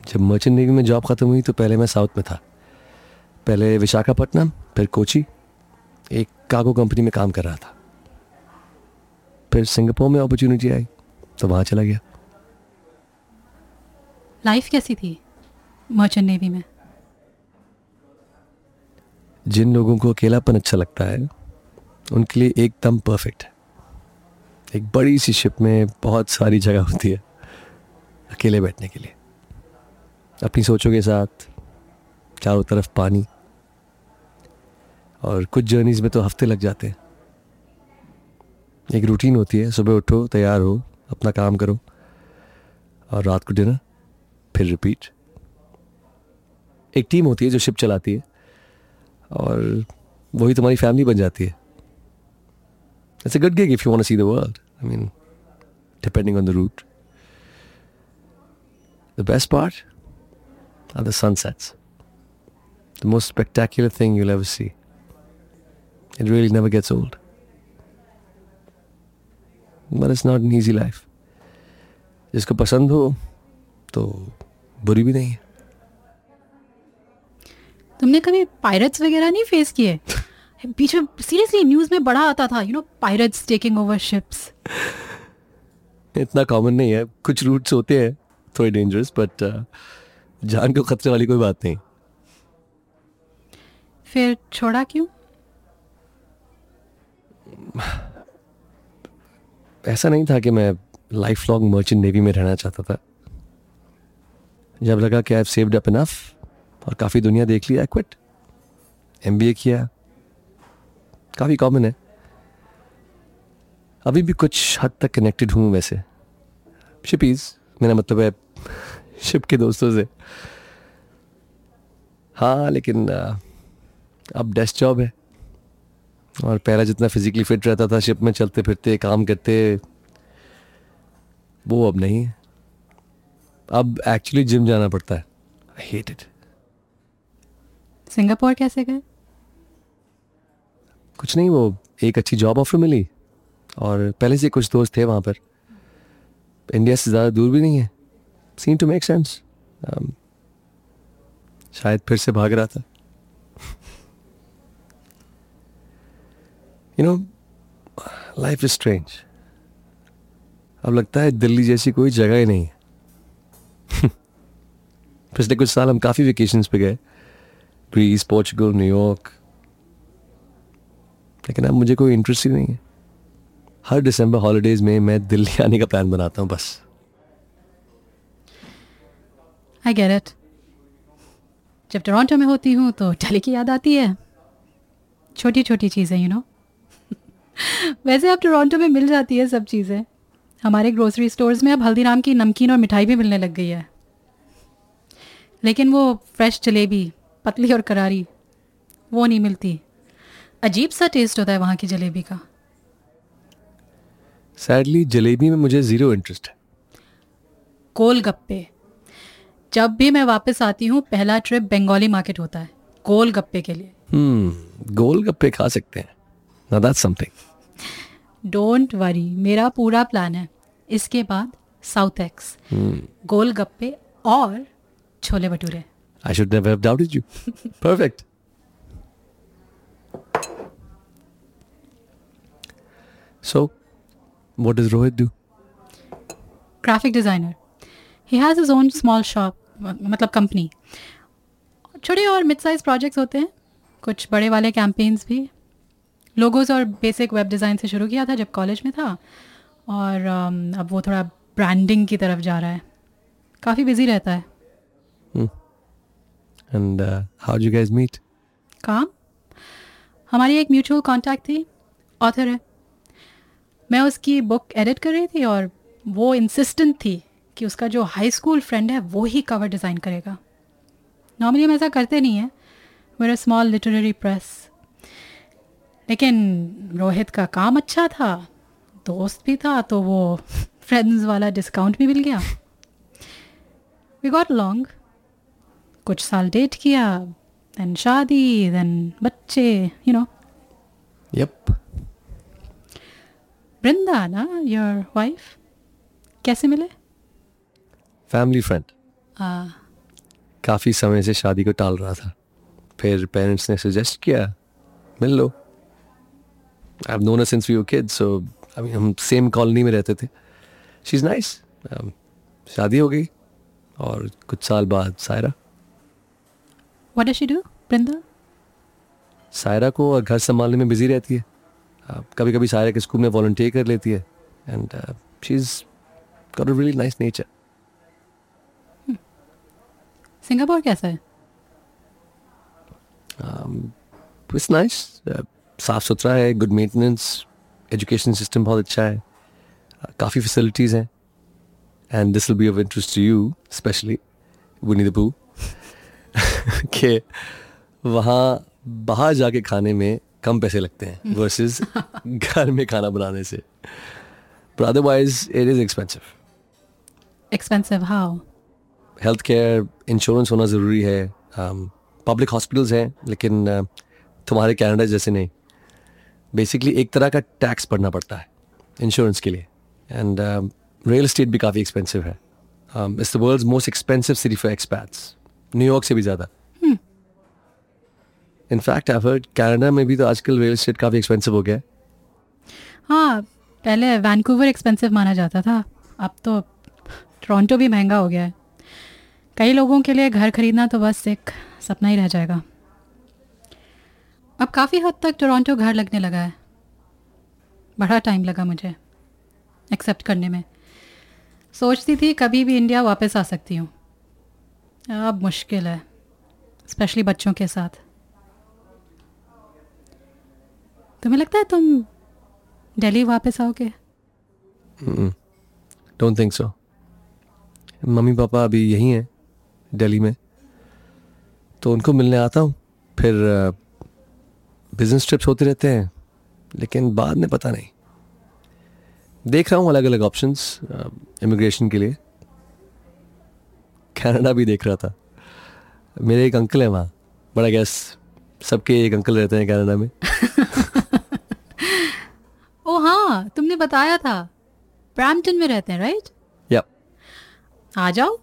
जब 0.00 0.20
मर्चेंट 0.20 0.56
नेवी 0.56 0.72
में 0.72 0.82
जॉब 0.84 1.06
ख़त्म 1.06 1.26
हुई 1.26 1.42
तो 1.42 1.52
पहले 1.52 1.76
मैं 1.76 1.86
साउथ 1.86 2.08
में 2.16 2.22
था। 2.22 2.38
पहले 3.46 3.76
विशाखापट्टनम 3.78 4.50
फिर 4.76 4.86
कोची 4.86 5.24
एक 6.12 6.28
कार्गो 6.50 6.72
कंपनी 6.72 7.02
में 7.02 7.10
काम 7.10 7.30
कर 7.30 7.44
रहा 7.44 7.56
था। 7.56 7.74
फिर 9.52 9.64
सिंगापुर 9.66 10.08
में 10.10 10.20
अपॉर्चुनिटी 10.20 10.70
आई 10.70 10.86
तो 11.38 11.48
वहाँ 11.48 11.64
चला 11.64 11.82
गया। 11.82 11.98
लाइफ 14.44 14.68
कैसी 14.68 14.94
थी 14.94 15.18
मर्चेंट 15.90 16.26
नेवी 16.26 16.48
में? 16.48 16.62
जिन 19.46 19.74
लोगों 19.74 19.96
को 19.98 20.12
अकेलापन 20.12 20.56
अच्छा 20.56 20.76
लगता 20.76 21.04
है 21.04 21.28
उनके 22.12 22.40
लिए 22.40 22.52
एकदम 22.58 22.98
परफेक्ट 22.98 23.44
है। 23.44 23.52
एक 24.74 24.86
बड़ी 24.86 25.18
सी 25.18 25.32
शिप 25.32 25.60
में 25.60 25.86
बहुत 26.02 26.28
सारी 26.28 26.58
जगह 26.60 26.82
होती 26.82 27.10
है, 27.10 27.22
अकेले 28.30 28.60
बैठने 28.60 28.88
के 28.88 29.00
लिए। 29.00 29.12
अपनी 30.42 30.62
सोचों 30.62 30.90
के 30.90 31.02
साथ, 31.02 31.26
चारों 32.42 32.62
तरफ़ 32.62 32.88
पानी। 32.96 33.24
और 35.22 35.44
कुछ 35.44 35.64
जर्नीज 35.64 36.00
में 36.00 36.10
तो 36.10 36.20
हफ़्ते 36.20 36.46
लग 36.46 36.58
जाते 36.58 36.86
हैं। 36.86 36.96
एक 38.88 39.04
रूटीन 39.04 39.36
होती 39.36 39.58
है, 39.58 39.70
सुबह 39.70 39.92
उठो, 39.92 40.26
तैयार 40.26 40.60
हो, 40.60 40.82
अपना 41.10 41.30
काम 41.30 41.56
करो, 41.56 41.78
और 43.10 43.24
रात 43.24 43.44
को 43.44 43.54
डिनर 43.54 43.78
फिर 44.54 44.66
रिपीट 44.66 45.08
एक 46.96 47.06
टीम 47.10 47.26
होती 47.26 47.44
है 47.44 47.50
जो 47.50 47.58
शिप 47.58 47.76
चलाती 47.76 48.14
है, 48.14 48.22
और 49.32 49.84
वही 50.34 50.54
तुम्हारी 50.54 50.76
फैमिली 50.76 51.04
बन 51.04 51.16
जाती 51.16 51.44
है। 51.44 51.54
It's 53.26 53.36
a 53.36 53.40
good 53.40 53.54
gig 53.54 53.72
if 53.72 53.82
you 53.86 53.92
want 53.92 54.00
to 54.00 54.04
see 54.04 54.16
the 54.16 54.20
world 54.20 54.58
I 54.83 54.89
mean 54.89 55.09
depending 56.03 56.37
on 56.37 56.45
the 56.45 56.49
route 56.59 56.81
the 59.17 59.29
best 59.31 59.49
part 59.49 59.83
are 60.97 61.03
the 61.03 61.11
sunsets 61.23 61.73
the 63.01 63.07
most 63.07 63.27
spectacular 63.27 63.89
thing 63.89 64.15
you'll 64.15 64.29
ever 64.29 64.43
see. 64.43 64.73
It 66.13 66.29
really 66.29 66.49
never 66.49 66.69
gets 66.69 66.91
old. 66.91 67.17
But 69.89 70.11
it's 70.11 70.25
not 70.25 70.41
an 70.41 70.51
easy 70.51 70.73
life. 70.73 71.05
जिसको 72.33 72.55
पसंद 72.55 72.91
हो 72.91 73.15
तो 73.93 74.01
बुरी 74.77 75.03
भी 75.03 75.13
नहीं 75.13 75.29
है 75.29 75.39
तुमने 77.99 78.19
कभी 78.19 78.43
पायरेट्स 78.63 79.01
वगैरह 79.01 79.29
नहीं 79.29 79.43
फेस 79.43 79.71
किए 79.79 79.99
बीच 80.66 80.94
में 80.94 81.06
सीरियसली 81.20 81.62
न्यूज़ 81.64 81.88
में 81.92 82.04
बड़ा 82.04 82.20
आता 82.20 82.46
था 82.46 82.60
you 82.60 82.72
know 82.72 82.84
pirates 83.02 83.46
taking 83.48 83.78
over 83.78 83.98
ships 83.98 84.52
इतना 86.14 86.44
कॉमन 86.44 86.74
नहीं 86.74 86.90
है। 86.90 87.04
कुछ 87.04 87.42
रूट्स 87.44 87.72
होते 87.72 88.00
हैं 88.00 88.16
थोड़े 88.58 88.70
डेंजरस 88.70 89.12
बट 89.18 89.64
जान 90.42 90.74
को 90.74 90.82
खतरे 90.82 91.10
वाली 91.10 91.26
कोई 91.26 91.36
बात 91.36 91.64
नहीं। 91.64 91.76
फिर 94.06 94.36
छोड़ा 94.52 94.84
क्यों? 94.84 95.06
ऐसा 99.84 100.08
नहीं 100.08 100.24
था 100.24 100.38
कि 100.40 100.50
मैं 100.50 100.72
लाइफ 101.12 101.48
लॉन्ग 101.50 101.74
मर्चेंट 101.74 102.02
नेवी 102.02 102.20
में 102.20 102.32
रहना 102.32 102.54
चाहता 102.54 102.82
था। 102.82 102.98
जब 104.82 104.98
लगा 104.98 105.20
कि 105.22 105.34
आई 105.34 105.44
सेव्ड 105.44 105.76
अप 105.76 105.88
इनफ 105.88 106.34
और 106.86 106.94
काफ़ी 106.94 107.20
दुनिया 107.20 107.44
देख 107.44 107.70
लिया 107.70 107.84
क्विट 107.84 108.14
एम 109.26 109.38
किया। 109.52 109.88
काफ़ी 111.38 111.56
कॉमन 111.56 111.84
है। 111.84 111.94
अभी 114.06 114.22
भी 114.22 114.32
कुछ 114.32 114.78
हद 114.82 114.90
तक 115.00 115.10
कनेक्टेड 115.10 115.50
हूँ 115.50 115.70
वैसे। 115.72 116.00
शिपीज 117.04 117.42
मेरा 117.82 117.94
मतलब 117.94 118.20
है 118.20 118.30
शिप 119.22 119.44
के 119.44 119.56
दोस्तों 119.56 119.90
से। 119.92 120.06
हाँ 122.36 122.70
लेकिन 122.70 123.08
अब 124.36 124.52
डेस्क 124.54 124.76
जॉब 124.76 125.00
है। 125.00 125.12
और 126.34 126.58
पहला 126.58 126.84
जितना 126.84 127.08
फिजिकली 127.08 127.44
फिट 127.44 127.66
रहता 127.66 127.86
था 127.86 127.98
शिप 128.00 128.22
में 128.22 128.30
चलते 128.32 128.62
फिरते, 128.62 128.96
काम 128.96 129.24
करते, 129.24 129.78
वो 131.66 131.88
अब 131.88 131.96
नहीं 131.96 132.24
है। 132.24 132.34
अब 133.68 134.00
एक्चुअली 134.08 134.44
जिम 134.44 134.66
जाना 134.66 134.88
पड़ता 134.88 135.14
है। 135.14 135.24
आई 135.70 135.86
हेट 135.86 136.10
इट 136.10 136.22
सिंगापुर 138.08 138.54
कैसे 138.54 138.84
गए? 138.84 139.00
कुछ 141.18 141.36
नहीं, 141.36 141.50
वो 141.50 141.76
एक 142.02 142.18
अच्छी 142.18 142.36
जॉब 142.36 142.58
ऑफ़र 142.58 142.78
मिली 142.78 143.06
और 143.78 144.10
पहले 144.20 144.36
से 144.38 144.48
कुछ 144.48 144.70
दोस्त 144.72 144.96
थे 144.96 145.04
वहाँ 145.04 145.20
पर। 145.20 145.34
इंडिया 146.68 146.96
से 146.96 147.10
ज़्यादा 147.10 147.30
दूर 147.30 147.50
भी 147.50 147.60
नहीं 147.60 147.76
है। 147.78 147.88
सीन 148.58 148.76
टू 148.76 148.86
मेक 148.86 149.04
सेंस 149.04 149.40
शायद 151.74 152.00
फिर 152.08 152.18
से 152.18 152.32
भाग 152.32 152.52
रहा 152.52 152.66
था। 152.66 152.82
You 156.98 157.06
know 157.06 157.16
life 158.38 158.64
is 158.64 158.72
strange 158.72 159.12
अब 160.84 160.94
लगता 160.94 161.20
है 161.20 161.30
दिल्ली 161.30 161.62
जैसी 161.64 161.92
कोई 161.92 162.10
जगह 162.10 162.36
ही 162.36 162.46
नहीं 162.46 162.64
है। 162.64 164.08
पिछले 165.32 165.56
कुछ 165.56 165.68
साल 165.68 165.88
हम 165.88 165.98
काफ़ी 165.98 166.24
वेकेशंस 166.24 166.66
पे 166.66 166.78
गए। 166.78 166.94
ग्रीस 167.92 168.22
पोर्चुगल 168.22 168.72
न्यूयॉर्क 168.72 169.30
लेकिन 171.44 171.64
अब 171.64 171.74
मुझे 171.74 171.94
कोई 171.94 172.12
इंटरेस्ट 172.12 172.46
ही 172.46 172.52
नहीं 172.52 172.66
है। 172.66 172.78
हर 173.84 174.00
दिसंबर 174.00 174.38
हॉलीडेज 174.38 174.82
में 174.82 174.98
मैं 175.00 175.26
दिल्ली 175.28 175.62
आने 175.64 175.78
का 175.78 175.86
प्लान 175.86 176.10
बनाता 176.10 176.42
हूँ, 176.42 176.48
बस। 176.50 176.80
आई 179.84 179.94
गेट 179.94 180.10
इट 180.12 180.30
जब 181.90 182.02
टोरंटो 182.02 182.36
में 182.36 182.46
होती 182.46 182.72
हूँ 182.72 182.90
तो 182.92 183.12
दिल्ली 183.12 183.40
की 183.40 183.52
याद 183.52 183.70
आती 183.70 183.94
है। 183.94 184.16
छोटी 185.36 185.62
छोटी 185.62 185.88
चीज़ें 185.88 186.18
यू 186.18 186.28
नो 186.28 186.42
वैसे 188.06 188.28
अब 188.28 188.38
टोरंटो 188.38 188.78
में 188.78 188.88
मिल 188.88 189.06
जाती 189.08 189.36
है 189.38 189.46
सब 189.46 189.64
चीज़ें। 189.64 190.04
हमारे 190.62 190.90
ग्रोसरी 190.90 191.28
स्टोर्स 191.28 191.62
में 191.62 191.72
अब 191.72 191.82
हल्दीराम 191.82 192.20
की 192.20 192.34
नमकीन 192.34 192.70
और 192.70 192.76
मिठाई 192.76 193.06
भी 193.06 193.16
मिलने 193.16 193.38
लग 193.38 193.52
गई 193.54 193.68
है। 193.68 193.86
लेकिन 195.62 195.92
वो 195.92 196.02
फ्रेश 196.34 196.60
जलेबी, 196.64 197.12
पतली 197.44 197.72
और 197.72 197.80
करारी, 197.80 198.24
वो 199.12 199.26
नहीं 199.26 199.40
मिलती। 199.40 199.80
अजीब 200.64 200.90
सा 200.90 201.06
टेस्ट 201.06 201.38
होता 201.38 201.52
है 201.52 201.58
वहाँ 201.58 201.76
की 201.76 201.86
जलेबी 201.86 202.22
का। 202.22 202.38
सैडली 204.58 205.04
जलेबी 205.04 205.50
में 205.50 205.56
मुझे 205.56 205.82
ज़ीरो 205.82 206.12
इंटरेस्ट 206.14 206.48
है। 206.48 206.54
गोलगप्पे 207.96 208.66
जब 209.72 209.90
भी 209.90 210.10
मैं 210.10 210.24
वापस 210.24 210.62
आती 210.62 210.86
हूँ 210.86 211.00
पहला 211.10 211.38
ट्रिप 211.38 211.62
बंगाली 211.62 212.08
मार्केट 212.08 212.40
होता 212.40 212.58
है 212.58 212.68
गोलगप्पे 213.04 213.62
के 213.62 213.74
लिए। 213.74 213.92
हम्म 214.10 214.94
गोलगप्पे 214.94 215.50
खा 215.50 215.68
सकते 215.68 216.00
हैं। 216.00 216.14
ना 216.72 216.78
दैट्स 216.78 216.98
समथिंग 216.98 218.50
डोंट 218.50 218.94
वरी 218.94 219.28
मेरा 219.36 219.68
पूरा 219.68 220.04
प्लान 220.04 220.34
है। 220.34 220.48
इसके 220.88 221.22
बाद 221.22 221.52
साउथ 221.82 222.20
एक्स 222.20 222.56
गोल 222.72 223.06
गोलगप्पे 223.26 223.96
और 224.24 224.66
chole 225.22 225.48
bhature. 225.48 225.84
I 226.24 226.32
should 226.32 226.54
never 226.54 226.70
have 226.70 226.82
doubted 226.84 227.14
you. 227.14 227.22
Perfect. 227.86 228.24
So, 233.44 233.70
what 234.58 234.76
does 234.76 234.92
Rohit 234.92 235.16
do? 235.16 235.28
Graphic 236.84 237.12
designer 237.12 237.54
he 238.30 238.38
has 238.38 238.60
his 238.60 238.72
own 238.72 238.88
small 238.90 239.22
shop 239.22 239.56
मतलब 239.80 240.28
कंपनी 240.28 240.68
छोटे 242.04 242.26
और 242.26 242.44
मिड 242.44 242.58
साइज़ 242.60 242.82
प्रोजेक्ट्स 242.82 243.18
होते 243.18 243.38
हैं। 243.38 243.48
कुछ 244.02 244.26
बड़े 244.32 244.48
वाले 244.48 244.70
कैंपेन्स 244.72 245.26
भी। 245.28 245.48
लोगोज 246.36 246.70
और 246.70 246.84
बेसिक 247.02 247.32
वेब 247.32 247.48
डिज़ाइन 247.48 247.76
से 247.76 247.88
शुरू 247.88 248.06
किया 248.08 248.24
था 248.24 248.34
जब 248.34 248.50
कॉलेज 248.54 248.82
में 248.84 248.92
था। 248.92 249.16
और 249.88 250.20
um, 250.20 250.78
अब 250.78 250.88
वो 250.90 251.00
थोड़ा 251.00 251.22
ब्रांडिंग 251.56 252.06
की 252.06 252.16
तरफ़ 252.16 252.40
जा 252.40 252.58
रहा 252.58 252.70
है। 252.70 252.80
काफ़ी 253.62 253.84
बिज़ी 253.84 254.06
रहता 254.06 254.30
है। 254.30 254.44
And 256.74 257.00
uh, 257.00 257.22
how'd 257.46 257.62
you 257.62 257.70
guys 257.72 257.90
meet? 257.96 258.18
काम? 258.84 259.06
हमारी 260.32 260.56
एक 260.58 260.70
म्यूचुअल 260.70 261.00
कांटेक्ट 261.00 261.48
थी। 261.48 261.64
ऑथर 262.20 262.48
है। 262.48 262.58
मैं 263.92 264.00
उसकी 264.00 264.40
बुक 264.40 264.66
एडिट 264.76 264.98
कर 264.98 265.10
रही 265.10 265.26
थी 265.26 265.44
और 265.44 265.70
वो 266.08 266.34
इंसिस्टेंट 266.34 266.96
थी 267.04 267.22
कि 267.56 267.66
उसका 267.66 267.88
जो 267.88 268.02
हाई 268.02 268.30
स्कूल 268.30 268.60
फ्रेंड 268.60 268.90
है, 268.90 268.98
वो 268.98 269.24
ही 269.24 269.42
कवर 269.42 269.68
डिज़ाइन 269.68 269.96
करेगा। 269.96 270.36
नॉर्मली 271.40 271.64
हम 271.64 271.70
ऐसा 271.70 271.88
करते 271.88 272.20
नहीं 272.20 272.36
हैं। 272.36 272.50
अ 273.20 273.34
स्मॉल 273.34 273.66
लिटरेरी 273.66 274.12
प्रेस 274.12 274.70
लेकिन 276.08 276.36
रोहित 276.94 277.30
का 277.30 277.46
काम 277.46 277.76
अच्छा 277.76 278.08
था, 278.08 278.46
दोस्त 279.06 279.42
भी 279.46 279.56
था 279.56 279.80
तो 279.82 280.02
वो 280.02 280.36
फ्रेंड्स 280.80 281.24
वाला 281.24 281.50
डिस्काउंट 281.50 281.98
भी 281.98 282.06
मिल 282.06 282.22
गया। 282.22 282.38
वी 284.24 284.30
गॉट 284.30 284.50
लॉन्ग 284.50 284.86
कुछ 286.06 286.20
साल 286.20 286.50
डेट 286.50 286.74
किया 286.74 287.18
देन 287.74 287.94
शादी 287.94 288.70
देन 288.70 289.12
बच्चे 289.22 289.90
यू 290.08 290.12
नो 290.12 290.26
Yep. 291.32 291.74
वृंदा 293.84 294.26
ना 294.26 294.60
योर 294.64 295.04
वाइफ 295.16 295.40
कैसे 296.44 296.68
मिले? 296.68 296.88
Family 298.34 298.62
friend. 298.62 298.84
आ, 299.40 299.66
काफ़ी 300.64 300.92
समय 300.92 301.22
से 301.22 301.34
शादी 301.34 301.64
को 301.64 301.72
टाल 301.72 301.96
रहा 301.96 302.12
था। 302.12 302.32
फिर 303.00 303.26
पेरेंट्स 303.26 303.70
ने 303.70 303.76
सजेस्ट 303.76 304.22
किया 304.22 304.54
मिल 305.22 305.30
लो। 305.30 305.52
I 307.10 307.18
known 307.18 307.40
her 307.40 307.54
since 307.54 307.70
we 307.70 307.82
were 307.82 307.94
kids 307.94 308.22
so 308.22 308.40
I 308.78 308.78
mean 308.78 308.90
हम 308.90 309.14
सेम 309.14 309.50
कॉलोनी 309.50 309.82
में 309.82 309.92
रहते 309.92 310.14
थे। 310.14 310.28
शी 311.04 311.16
इज़ 311.16 311.24
नाइस 311.24 311.62
शादी 312.68 312.98
हो 312.98 313.08
गई 313.08 313.24
और 313.98 314.30
कुछ 314.48 314.62
साल 314.62 314.86
बाद 314.86 315.16
Saira. 315.18 315.52
What 317.18 317.30
does 317.30 317.42
she 317.42 317.56
do 317.56 317.66
वृंदा? 317.90 318.22
सायरा 319.52 319.90
को 319.90 320.14
और 320.14 320.22
घर 320.22 320.38
संभालने 320.38 320.76
में 320.76 320.88
बिज़ी 320.88 321.06
रहती 321.06 321.34
है। 321.34 321.44
कभी 322.10 322.52
कभी 322.52 322.66
सारे 322.66 322.92
के 322.92 323.00
स्कूल 323.00 323.20
में 323.20 323.28
वॉल्टियर 323.28 323.70
कर 323.70 323.86
लेती 323.86 324.10
है। 324.10 324.26
And 324.68 324.88
she 325.44 325.54
is 325.54 325.82
got 326.58 326.70
a 326.70 326.72
really 326.72 326.92
nice 326.92 327.16
nature 327.20 327.44
Singapore 330.42 330.80
कैसा 330.80 331.08
है? 331.08 331.18
इट्स 334.54 334.70
नाइस 334.70 335.22
Uh, 335.28 335.46
साफ़ 335.80 336.04
सुथरा 336.04 336.32
है 336.32 336.54
गुड 336.54 336.72
मेंटेनेंस 336.72 337.46
एजुकेशन 337.92 338.32
सिस्टम 338.32 338.64
बहुत 338.64 338.84
अच्छा 338.84 339.02
है। 339.02 339.22
Uh, 340.02 340.16
काफ़ी 340.20 340.40
फैसिलिटीज़ 340.40 340.96
हैं। 340.96 341.08
And 342.12 342.32
this 342.32 342.50
will 342.50 342.58
be 342.58 342.68
of 342.68 342.78
interest 342.78 343.14
to 343.14 343.22
you 343.22 343.54
especially 343.70 344.18
Winnie 344.84 345.04
the 345.04 345.14
Pooh 345.14 345.34
कि 346.94 347.20
वहाँ 348.04 348.66
बाहर 348.88 349.34
जाके 349.34 349.60
खाने 349.60 349.92
में 349.92 350.20
कम 350.44 350.60
पैसे 350.60 350.80
लगते 350.80 351.06
हैं 351.06 351.34
वर्सेस 351.36 351.80
घर 352.26 352.70
में 352.70 352.86
खाना 352.86 353.10
बनाने 353.10 353.44
से। 353.44 353.56
But 354.78 354.82
otherwise 354.82 355.50
it 355.50 355.68
is 355.68 355.80
expensive 355.80 356.22
expensive 357.52 358.04
how 358.04 358.36
health 359.16 359.40
care 359.40 359.86
insurance 360.08 360.50
होना 360.52 360.66
ज़रूरी 360.66 361.00
है 361.02 361.32
पब्लिक 361.58 362.50
हॉस्पिटल्स 362.50 362.92
हैं 362.92 363.12
लेकिन 363.28 363.66
uh, 363.70 363.86
तुम्हारे 364.46 364.74
कनाडा 364.74 365.04
जैसे 365.04 365.30
नहीं। 365.30 365.48
बेसिकली 366.52 366.92
एक 367.00 367.10
तरह 367.12 367.28
का 367.28 367.40
टैक्स 367.60 367.88
भरना 367.90 368.10
पड़ता 368.10 368.36
है 368.36 368.46
इंश्योरेंस 368.96 369.40
के 369.40 369.50
लिए। 369.50 369.66
एंड 370.08 370.40
रियल 371.04 371.24
एस्टेट 371.24 371.48
भी 371.48 371.58
काफ़ी 371.58 371.80
एक्सपेंसिव 371.80 372.22
है। 372.22 372.38
It's 372.92 373.36
the 373.36 373.40
world's 373.40 373.64
most 373.64 373.88
expensive 373.88 374.36
city 374.36 374.56
for 374.56 374.72
expats 374.72 375.34
New York 375.72 376.04
से 376.04 376.14
भी 376.14 376.22
ज़्यादा। 376.22 376.48
इनफैक्ट 378.74 379.10
आई 379.10 379.18
हर्ड 379.24 379.46
कनाडा 379.56 379.90
में 379.90 380.04
भी 380.06 380.16
तो 380.16 380.26
आजकल 380.26 380.58
रियल 380.58 380.72
एस्टेट 380.72 380.96
काफ़ी 380.96 381.18
एक्सपेंसिव 381.18 381.54
हो 381.54 381.62
गया 381.62 381.76
है। 381.76 381.82
हाँ 383.08 383.42
पहले 383.84 384.16
वैंकूवर 384.18 384.66
एक्सपेंसिव 384.66 385.12
माना 385.12 385.34
जाता 385.34 385.62
था। 385.62 385.82
अब 386.18 386.34
तो 386.44 386.60
टोरंटो 387.46 387.76
भी 387.76 387.88
महँगा 387.88 388.16
हो 388.16 388.28
गया 388.28 388.44
है। 388.44 388.52
कई 389.56 389.72
लोगों 389.72 390.00
के 390.02 390.12
लिए 390.12 390.30
घर 390.30 390.50
खरीदना 390.50 390.86
तो 390.86 390.98
बस 390.98 391.26
एक 391.28 391.50
सपना 391.80 392.08
ही 392.08 392.16
रह 392.16 392.28
जाएगा। 392.28 392.60
अब 394.58 394.68
काफ़ी 394.68 394.98
हद 395.00 395.14
तक 395.22 395.36
टोरंटो 395.40 395.76
घर 395.76 395.94
लगने 395.94 396.18
लगा 396.18 396.38
है। 396.38 396.52
बड़ा 397.98 398.18
टाइम 398.18 398.44
लगा 398.44 398.64
मुझे 398.64 398.94
एक्सेप्ट 399.90 400.22
करने 400.22 400.48
में। 400.48 400.62
सोचती 401.74 402.16
थी 402.16 402.32
कभी 402.34 402.64
भी 402.64 402.76
इंडिया 402.76 403.02
वापस 403.02 403.36
आ 403.36 403.42
सकती 403.42 403.76
हूँ। 403.76 403.88
अब 405.04 405.42
मुश्किल 405.42 405.86
है 405.86 406.00
स्पेशली 406.88 407.22
बच्चों 407.22 407.52
के 407.52 407.66
साथ। 407.66 408.00
तुम्हें 411.24 411.40
लगता 411.40 411.58
है 411.58 411.64
तुम 411.64 411.84
दिल्ली 412.96 413.22
वापस 413.24 413.60
आओगे? 413.60 413.92
Don't 416.20 416.38
think 416.38 416.52
so 416.52 416.70
mummy 418.06 418.32
papa 418.32 418.64
अभी 418.64 418.82
यहीं 418.92 419.10
हैं 419.10 419.26
दिल्ली 419.92 420.20
में। 420.20 420.34
तो 421.82 421.92
उनको 421.92 422.12
मिलने 422.12 422.36
आता 422.36 422.60
हूँ 422.60 422.74
फिर 423.18 423.34
बिज़नेस 424.92 425.28
ट्रिप्स 425.28 425.46
होते 425.46 425.64
रहते 425.64 425.88
हैं 425.88 426.10
लेकिन 426.74 427.14
बाद 427.14 427.36
में 427.36 427.48
पता 427.48 427.70
नहीं। 427.70 427.88
देख 429.44 429.72
रहा 429.72 429.80
हूँ 429.80 429.88
अलग 429.88 430.04
अलग 430.04 430.22
ऑप्शंस 430.22 430.78
इमिग्रेशन 431.42 431.88
के 431.88 431.98
लिए। 431.98 432.16
कनाडा 434.16 434.52
भी 434.52 434.64
देख 434.64 434.86
रहा 434.86 434.96
था। 434.96 435.12
मेरे 436.16 436.46
एक 436.46 436.56
अंकल 436.56 436.82
है 436.82 436.88
वहाँ 436.88 437.10
बड़ा 437.56 437.68
गैस 437.68 437.96
सबके 438.62 439.04
एक 439.06 439.14
अंकल 439.14 439.38
रहते 439.38 439.56
हैं 439.56 439.66
कनाडा 439.68 439.96
में। 439.96 440.10
ओ 442.94 442.98
हाँ 442.98 443.48
तुमने 443.56 443.76
बताया 443.76 444.16
था। 444.18 444.40
ब्रैम्पटन 445.16 445.56
में 445.56 445.66
रहते 445.68 445.92
हैं 445.92 445.98
राइट 446.00 446.28
या 446.70 446.82
आ 447.94 448.10
जाओ 448.10 448.36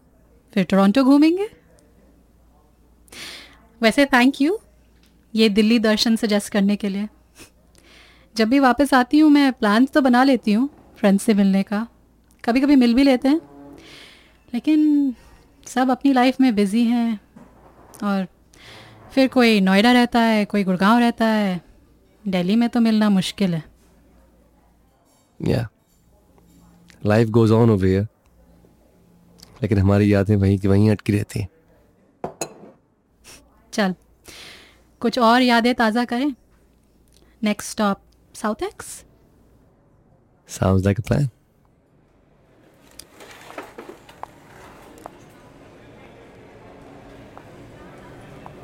फिर 0.53 0.63
टोरंटो 0.63 1.03
घूमेंगे। 1.03 1.47
वैसे 3.81 4.05
थैंक 4.05 4.41
यू 4.41 4.59
ये 5.33 5.49
दिल्ली 5.49 5.79
दर्शन 5.79 6.15
सजेस्ट 6.15 6.51
करने 6.53 6.75
के 6.75 6.89
लिए। 6.89 7.07
जब 8.35 8.49
भी 8.49 8.59
वापस 8.59 8.93
आती 8.93 9.19
हूँ 9.19 9.29
मैं 9.31 9.51
प्लान्स 9.53 9.91
तो 9.91 10.01
बना 10.01 10.23
लेती 10.23 10.53
हूँ 10.53 10.69
फ्रेंड्स 10.97 11.23
से 11.23 11.33
मिलने 11.33 11.63
का। 11.63 11.87
कभी 12.43 12.61
कभी 12.61 12.75
मिल 12.75 12.93
भी 12.93 13.03
लेते 13.03 13.27
हैं। 13.27 13.41
लेकिन 14.53 15.15
सब 15.67 15.91
अपनी 15.91 16.13
लाइफ 16.13 16.41
में 16.41 16.53
बिज़ी 16.55 16.85
हैं 16.85 17.19
और 18.03 18.27
फिर 19.13 19.27
कोई 19.27 19.59
नोएडा 19.61 19.91
रहता 19.91 20.19
है 20.19 20.45
कोई 20.45 20.63
गुड़गांव 20.63 20.99
रहता 20.99 21.25
है 21.25 21.59
दिल्ली 22.23 22.55
में 22.55 22.69
तो 22.69 22.79
मिलना 22.79 23.09
मुश्किल 23.09 23.53
है। 23.53 23.70
Yeah 25.47 25.67
life 27.05 27.29
goes 27.29 27.51
on 27.51 27.69
over 27.69 27.85
here 27.85 28.07
लेकिन 29.61 29.77
हमारी 29.77 30.13
यादें 30.13 30.35
वहीं 30.35 30.59
की 30.59 30.67
वहीं 30.67 30.91
अटकी 30.91 31.13
रहती 31.13 31.39
हैं। 31.39 31.49
चल। 33.73 33.95
कुछ 34.99 35.19
और 35.19 35.41
यादें 35.41 35.75
ताज़ा 35.75 36.05
करें? 36.05 36.35
Next 37.43 37.71
stop 37.71 38.01
South 38.35 38.63
Ex 38.63 39.05
Sounds 40.51 40.83
like 40.83 40.99
a 40.99 41.07
plan. 41.07 41.27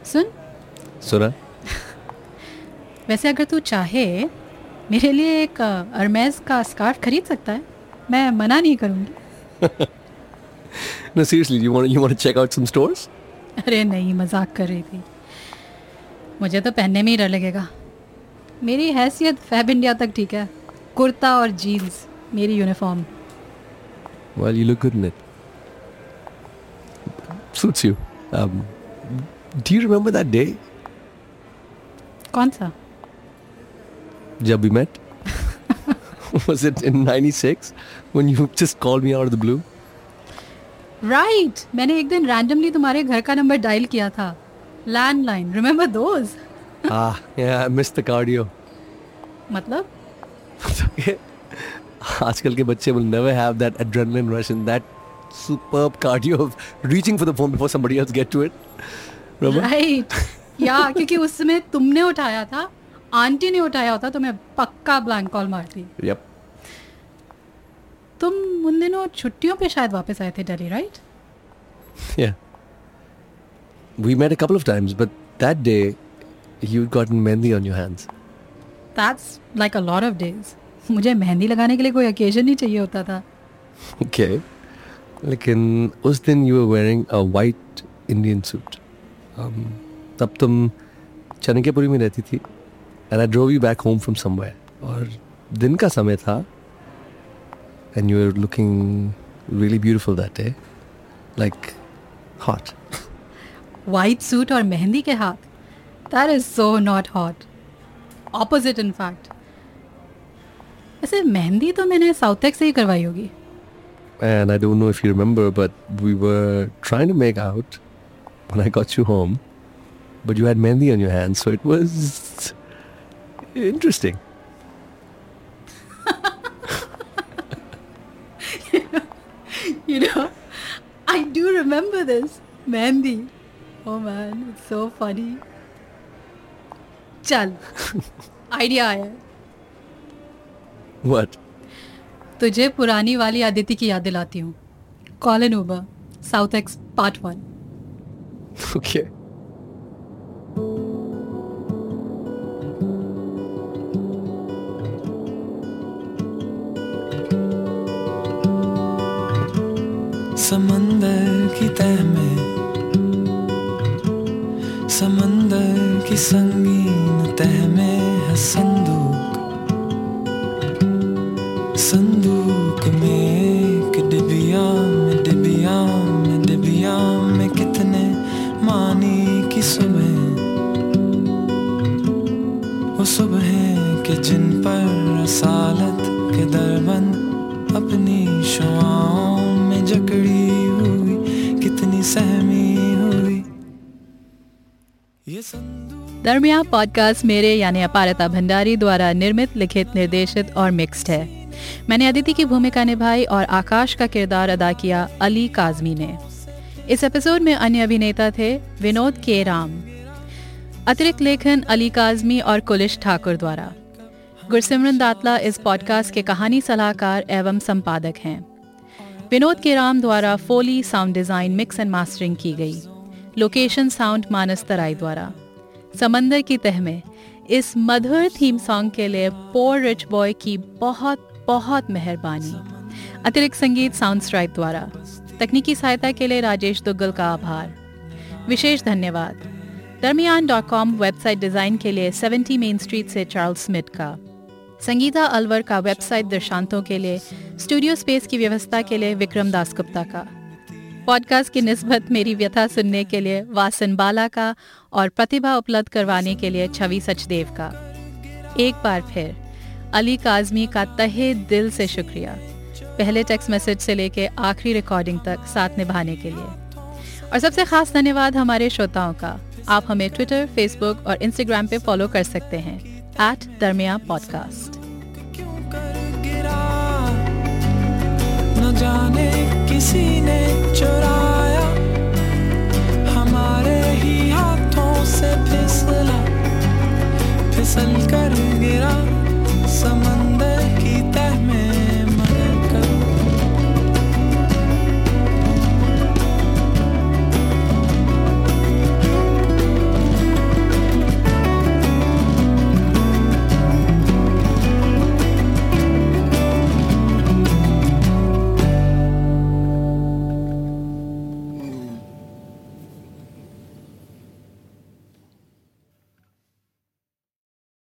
सुन। 0.05 0.31
सुना। 1.01 1.27
वैसे 3.07 3.29
अगर 3.29 3.43
तू 3.43 3.59
चाहे 3.59 4.29
मेरे 4.91 5.12
लिए 5.12 5.41
एक 5.43 5.62
अरमेज 5.62 6.39
का 6.47 6.62
स्कार्फ 6.63 7.00
खरीद 7.04 7.23
सकता 7.26 7.52
है? 7.52 7.62
मैं 8.12 8.30
मना 8.32 8.60
नहीं 8.60 8.76
करूँगी। 8.78 9.86
ना 11.17 11.23
seriously 11.23 11.58
you 11.60 11.73
want 11.73 11.88
you 11.89 12.02
want 12.02 12.13
to 12.13 12.17
check 12.23 12.38
out 12.38 12.52
some 12.52 12.65
stores 12.65 13.08
अरे 13.58 13.84
नहीं 13.84 14.13
मज़ाक 14.13 14.54
कर 14.56 14.67
रही 14.67 14.82
थी। 14.82 15.02
मुझे 16.41 16.62
तो 16.62 16.71
पहनने 16.71 17.02
में 17.04 17.12
ही 17.12 17.17
डर 17.17 17.30
लगेगा। 17.30 17.67
मेरी 18.63 18.91
हैसियत 18.91 19.39
फैब 19.50 19.69
इंडिया 19.69 19.93
तक 19.93 20.12
ठीक 20.15 20.34
है। 20.34 20.47
कुर्ता 20.95 21.36
और 21.38 21.52
जीन्स 21.63 22.06
मेरी 22.36 22.54
uniform. 22.56 23.06
Well 24.38 24.58
you 24.58 24.65
look 24.65 24.82
good 24.82 24.95
in 24.95 25.06
it 25.06 25.13
suits 27.56 27.86
you 27.86 27.95
um 28.38 28.56
do 29.65 29.76
you 29.76 29.82
remember 29.82 30.12
that 30.13 30.28
कौन 32.34 32.50
सा? 32.50 32.71
जब 34.43 34.62
we 34.62 34.69
met 34.69 34.97
was 36.36 36.65
it 36.65 36.84
in 36.84 37.06
96 37.08 37.73
when 38.15 38.30
you 38.30 38.47
just 38.58 38.80
called 38.80 39.04
me 39.04 39.12
out 39.12 39.28
of 39.28 39.34
the 39.36 39.39
blue 39.39 39.60
right 41.04 41.60
मैंने 41.76 42.00
एक 42.00 42.10
दिन 42.10 42.26
रैंडमली 42.28 42.71
तुम्हारे 42.71 43.04
घर 43.04 43.21
का 43.21 43.34
नंबर 43.34 43.58
डायल 43.58 43.86
किया 43.86 44.10
था। 44.10 44.36
Landline 44.88 45.54
remember 45.54 45.86
those 45.86 46.36
ah 46.91 47.41
yeah 47.41 47.60
I 47.62 47.67
miss 47.67 47.93
the 47.95 48.02
cardio 48.02 48.50
मतलब? 49.52 49.88
आजकल 52.23 52.56
के 52.56 52.63
बच्चे 52.63 52.91
will 52.91 53.04
never 53.04 53.32
have 53.32 53.54
that 53.54 53.82
adrenaline 53.82 54.32
rush 54.34 54.52
in 54.52 54.65
that 54.65 54.84
superb 55.47 55.95
cardio 56.02 56.52
reaching 56.86 57.19
for 57.19 57.30
the 57.30 57.36
phone 57.36 57.52
before 57.52 57.69
somebody 57.69 57.97
else 57.97 58.12
get 58.12 58.30
to 58.32 58.43
it 58.43 58.52
right 59.43 60.13
yeah 60.62 60.80
क्योंकि 60.91 61.17
उस 61.17 61.38
समय 61.38 61.60
तुमने 61.73 62.02
उठाया 62.02 62.43
था 62.45 62.69
आंटी 63.13 63.50
ने 63.52 63.60
उठाया 63.60 63.91
होता 63.91 64.10
तो 64.10 64.20
मैं 64.20 64.34
पक्का 64.58 65.00
ब्लैंक 65.00 65.30
कॉल 65.32 65.48
मारती 65.48 65.86
Yep. 66.04 66.17
तुम 68.22 68.34
उन 68.67 68.80
दिनों 68.80 69.06
छुट्टियों 69.15 69.56
पे 69.56 69.70
शायद 69.70 69.93
वापस 69.93 70.22
आए 70.22 70.32
थे 70.38 70.43
Delhi 70.43 70.70
right 70.70 70.98
Yeah. 72.20 72.34
We 73.98 74.15
met 74.22 74.34
a 74.34 74.36
couple 74.41 74.58
of 74.60 74.63
times, 74.65 74.93
but 74.98 75.13
that 75.43 75.62
day 75.67 75.96
you'd 76.72 76.89
gotten 76.96 77.24
mehndi 77.28 77.54
on 77.58 77.65
your 77.70 77.78
hands. 77.78 78.08
That's 79.00 79.39
like 79.58 79.78
a 79.78 79.80
lot 79.80 80.04
of 80.04 80.13
days 80.17 80.54
मुझे 80.91 81.13
मेहंदी 81.13 81.48
लगाने 81.48 81.78
के 81.78 81.84
लिए 81.84 81.91
कोई 81.91 82.08
ओकेजन 82.10 82.46
नहीं 82.46 82.56
चाहिए 82.56 82.78
होता 82.80 83.04
था 83.04 83.22
Okay. 84.06 84.39
लेकिन 85.26 85.91
उस 86.06 86.22
दिन 86.26 86.43
were 86.52 86.67
wearing 86.74 87.02
a 87.17 87.24
white 87.36 87.82
Indian 88.10 88.43
suit. 88.50 88.78
Um, 89.38 89.58
तब 90.20 90.34
तुम 90.39 90.70
चनकेपुरी 91.43 91.88
में 91.88 91.98
रहती 92.00 92.22
थी 92.22 92.39
and 93.11 93.20
I 93.20 93.26
drove 93.26 93.52
you 93.52 93.61
back 93.61 93.83
home 93.83 93.98
from 93.98 94.16
somewhere. 94.16 94.55
और 94.83 95.09
दिन 95.59 95.74
का 95.76 95.88
समय 95.88 96.16
था 96.16 96.44
and 97.94 98.11
you 98.11 98.16
were 98.16 98.33
looking 98.33 99.14
really 99.50 99.78
beautiful 99.78 100.14
that 100.14 100.35
day. 100.35 100.55
Like 101.37 101.74
hot. 102.38 102.74
White 103.88 104.20
suit 104.22 104.52
और 104.52 104.62
मेहंदी 104.62 105.02
के 105.02 105.12
हाथ 105.12 105.46
that 106.11 106.31
is 106.31 106.42
so 106.44 106.78
not 106.78 107.09
hot 107.14 107.44
opposite 108.35 108.78
in 108.78 108.90
fact 108.92 109.28
वैसे 111.02 111.22
मेहंदी 111.22 111.72
तो 111.72 111.85
मैंने 111.87 112.12
साउथ 112.12 112.52
से 112.55 112.64
ही 112.64 112.72
करवाई 112.72 113.02
होगी 113.05 113.31
And 114.24 114.52
I 114.52 114.57
don't 114.59 114.78
know 114.78 114.88
if 114.88 115.02
you 115.02 115.11
remember, 115.11 115.44
but 115.50 115.72
we 116.00 116.14
were 116.14 116.70
trying 116.81 117.09
to 117.09 117.14
make 117.22 117.38
out 117.44 117.78
when 118.50 118.61
I 118.64 118.68
got 118.68 118.96
you 118.96 119.05
home. 119.05 119.40
But 120.24 120.38
you 120.38 120.44
had 120.44 120.57
mehndi 120.57 120.92
on 120.92 121.00
your 121.00 121.11
hands, 121.11 121.40
so 121.40 121.50
it 121.50 121.64
was 121.64 121.96
interesting. 123.58 124.17
you 129.88 130.00
know, 130.02 130.30
I 131.08 131.24
do 131.24 131.50
remember 131.58 132.04
this. 132.04 132.39
Mehndi 132.70 133.15
oh 133.88 133.98
man 134.00 134.43
it's 134.50 134.67
so 134.70 134.88
funny 135.00 135.36
चल 137.26 137.54
idea 138.54 138.88
आया 138.88 139.12
What? 141.12 141.38
तुझे 142.39 142.67
पुरानी 142.78 143.15
वाली 143.15 143.41
आदिति 143.41 143.76
की 143.76 143.88
याद 143.89 144.02
दिलाती 144.04 144.39
हूँ 144.39 144.54
call 145.22 145.43
an 145.43 145.54
Uber 145.56 145.86
South 146.32 146.56
Ex 146.56 146.78
part 146.98 147.17
one 147.24 147.43
Okay. 148.78 149.04
समंदर 160.49 161.55
की 161.60 161.67
तह 161.69 162.03
में, 162.03 162.36
समंदर 164.89 166.05
की 166.10 166.17
संगीन 166.17 167.36
तह 167.36 167.67
में 167.67 167.99
है 168.27 168.36
संदूक। 168.36 169.36
संदूक 171.77 172.88
में 172.88 173.19
एक 173.41 174.10
डिबिया 174.10 174.63
में 174.83 175.23
डिबिया 175.23 175.75
में 176.21 176.41
डिबिया 176.41 176.97
में 177.31 177.49
कितने 177.49 178.05
मानी 178.63 179.19
की 179.55 179.62
सुबह। 179.62 180.15
वो 182.97 183.05
सुबह 183.05 183.51
के 184.01 184.15
जिन 184.21 184.51
पर 184.62 184.86
रसालत 185.23 185.99
के 186.36 186.45
दरबंद 186.45 187.13
अपनी 187.75 188.43
शुआओं 188.43 188.96
दरमिया 195.27 196.61
पॉडकास्ट 196.63 197.23
मेरे 197.25 197.53
यानी 197.55 197.81
अपारता 197.81 198.27
भंडारी 198.27 198.75
द्वारा 198.77 199.11
निर्मित, 199.13 199.57
लिखित, 199.57 199.95
निर्देशित 199.95 200.55
और 200.57 200.71
मिक्स्ड 200.71 201.09
है। 201.11 201.49
मैंने 201.89 202.07
अदिति 202.07 202.33
की 202.33 202.45
भूमिका 202.45 202.83
निभाई 202.83 203.23
और 203.25 203.43
आकाश 203.43 203.93
का 203.93 204.07
किरदार 204.07 204.49
अदा 204.49 204.71
किया 204.73 205.07
अली 205.21 205.47
काजमी 205.47 205.95
ने। 205.95 206.17
इस 206.89 207.03
एपिसोड 207.03 207.41
में 207.41 207.53
अन्य 207.55 207.81
अभिनेता 207.81 208.29
थे 208.31 208.55
विनोद 208.81 209.17
के 209.17 209.43
राम, 209.43 209.77
अतिरिक्त 210.87 211.21
लेखन 211.21 211.61
अली 211.61 211.89
काजमी 211.89 212.39
और 212.39 212.59
कुलिश 212.59 212.97
ठाकुर 213.01 213.37
द्वारा। 213.37 213.71
गुरसिमरन 214.49 214.97
दातला 214.97 215.37
इस 215.37 215.57
पॉडकास्ट 215.57 216.13
के 216.13 216.21
कहानी 216.21 216.61
सलाहकार 216.61 217.25
एवं 217.29 217.59
संपादक 217.59 218.25
हैं। 218.25 218.39
विनोद 219.31 219.59
के 219.59 219.75
राम 219.75 220.01
द्वारा 220.01 220.35
Foley 220.35 220.83
sound 220.83 221.13
design 221.13 221.51
mix 221.51 221.79
and 221.79 221.91
mastering 221.91 222.35
की 222.35 222.53
गई। 222.53 222.81
लोकेशन 223.38 223.89
साउंड 223.89 224.26
मानस 224.32 224.63
तराई 224.63 224.95
द्वारा। 224.95 225.32
समंदर 226.00 226.41
की 226.41 226.58
तह 226.58 226.82
में, 226.82 227.02
इस 227.50 227.73
मधुर 227.78 228.30
थीम 228.41 228.58
सॉन्ग 228.58 228.91
के 228.91 229.08
लिए 229.08 229.30
पोर 229.30 229.80
रिच 229.80 230.06
बॉय 230.06 230.34
की 230.34 230.58
बहुत 230.58 231.45
बहुत 231.47 231.91
मेहरबानी। 231.91 232.54
अतिरिक्त 233.26 233.56
संगीत 233.56 233.93
साउंड 233.93 234.21
स्ट्राइप 234.21 234.54
द्वारा। 234.54 234.82
तकनीकी 235.39 235.76
सहायता 235.76 236.12
के 236.12 236.28
लिए 236.28 236.41
राजेश 236.41 236.82
दुग्गल 236.82 237.12
का 237.12 237.26
आभार। 237.26 237.73
विशेष 238.50 238.84
धन्यवाद। 238.84 239.36
Darmiyan 240.02 240.47
dot 240.47 240.67
com 240.67 240.95
website 240.95 241.39
design 241.39 241.78
के 241.78 241.91
लिए 241.91 242.12
70 242.12 242.58
मेन 242.58 242.78
स्ट्रीट 242.78 243.10
से 243.10 243.26
चार्ल्स 243.26 243.65
स्मिथ 243.65 243.95
का। 243.95 244.17
संगीता 244.82 245.26
अलवर 245.26 245.62
का 245.62 245.80
वेबसाइट 245.80 246.26
दर्शांतों 246.26 246.82
के 246.82 246.97
लिए 246.97 247.17
स्टूडियो 247.60 247.95
स्पेस 247.95 248.28
की 248.28 248.38
व्यवस्था 248.38 248.82
के 248.82 248.97
लिए 248.97 249.15
विक्रम 249.15 249.52
दास 249.52 249.73
गुप्ता 249.73 250.04
का। 250.04 250.28
पॉडकास्ट 251.08 251.54
की 251.54 251.62
निस्बत 251.62 252.12
मेरी 252.12 252.36
व्यथा 252.36 252.67
सुनने 252.67 253.04
के 253.04 253.20
लिए 253.20 253.41
वासन 253.41 253.96
बाला 253.96 254.28
का 254.28 254.56
और 254.93 255.10
प्रतिभा 255.10 255.56
उपलब्ध 255.56 255.89
करवाने 255.89 256.36
के 256.36 256.50
लिए 256.50 256.67
छवि 256.67 257.00
सचदेव 257.00 257.48
का। 257.48 257.96
एक 258.60 258.76
बार 258.76 259.02
फिर, 259.02 259.36
अली 259.93 260.17
काजमी 260.17 260.67
का 260.67 260.86
तहे 260.86 261.34
दिल 261.34 261.72
से 261.72 261.88
शुक्रिया। 261.88 262.38
पहले 262.98 263.24
टेक्स्ट 263.24 263.50
मैसेज 263.50 263.80
से 263.80 263.96
लेके 263.96 264.28
आखिरी 264.28 264.74
रिकॉर्डिंग 264.74 265.20
तक 265.26 265.38
साथ 265.54 265.70
निभाने 265.78 266.15
के 266.15 266.30
लिए। 266.30 266.80
और 267.34 267.39
सबसे 267.39 267.65
खास 267.65 267.93
धन्यवाद 267.93 268.38
हमारे 268.38 268.70
श्रोताओं 268.70 269.13
का। 269.13 269.39
आप 269.70 269.84
हमें 269.88 270.10
ट्विटर 270.10 270.48
फेसबुक 270.56 271.08
और 271.08 271.24
इंस्टाग्राम 271.24 271.67
पे 271.67 271.78
फॉलो 271.78 272.08
कर 272.08 272.24
सकते 272.24 272.58
हैं। 272.58 273.10
एट 273.10 273.60
दरमिया 273.60 273.98
पॉडकास्ट 273.98 274.78
जाने 278.78 279.46
ने 279.95 280.73
चुराया। 280.76 281.65
हमारे 283.12 283.80
ही 284.02 284.30
हाथों 284.30 285.06
से 285.06 285.32
फिसला 285.45 286.19
फिसल 287.52 287.93
कर 288.08 288.36
गिरा 288.60 288.95
समंदर। 289.67 290.26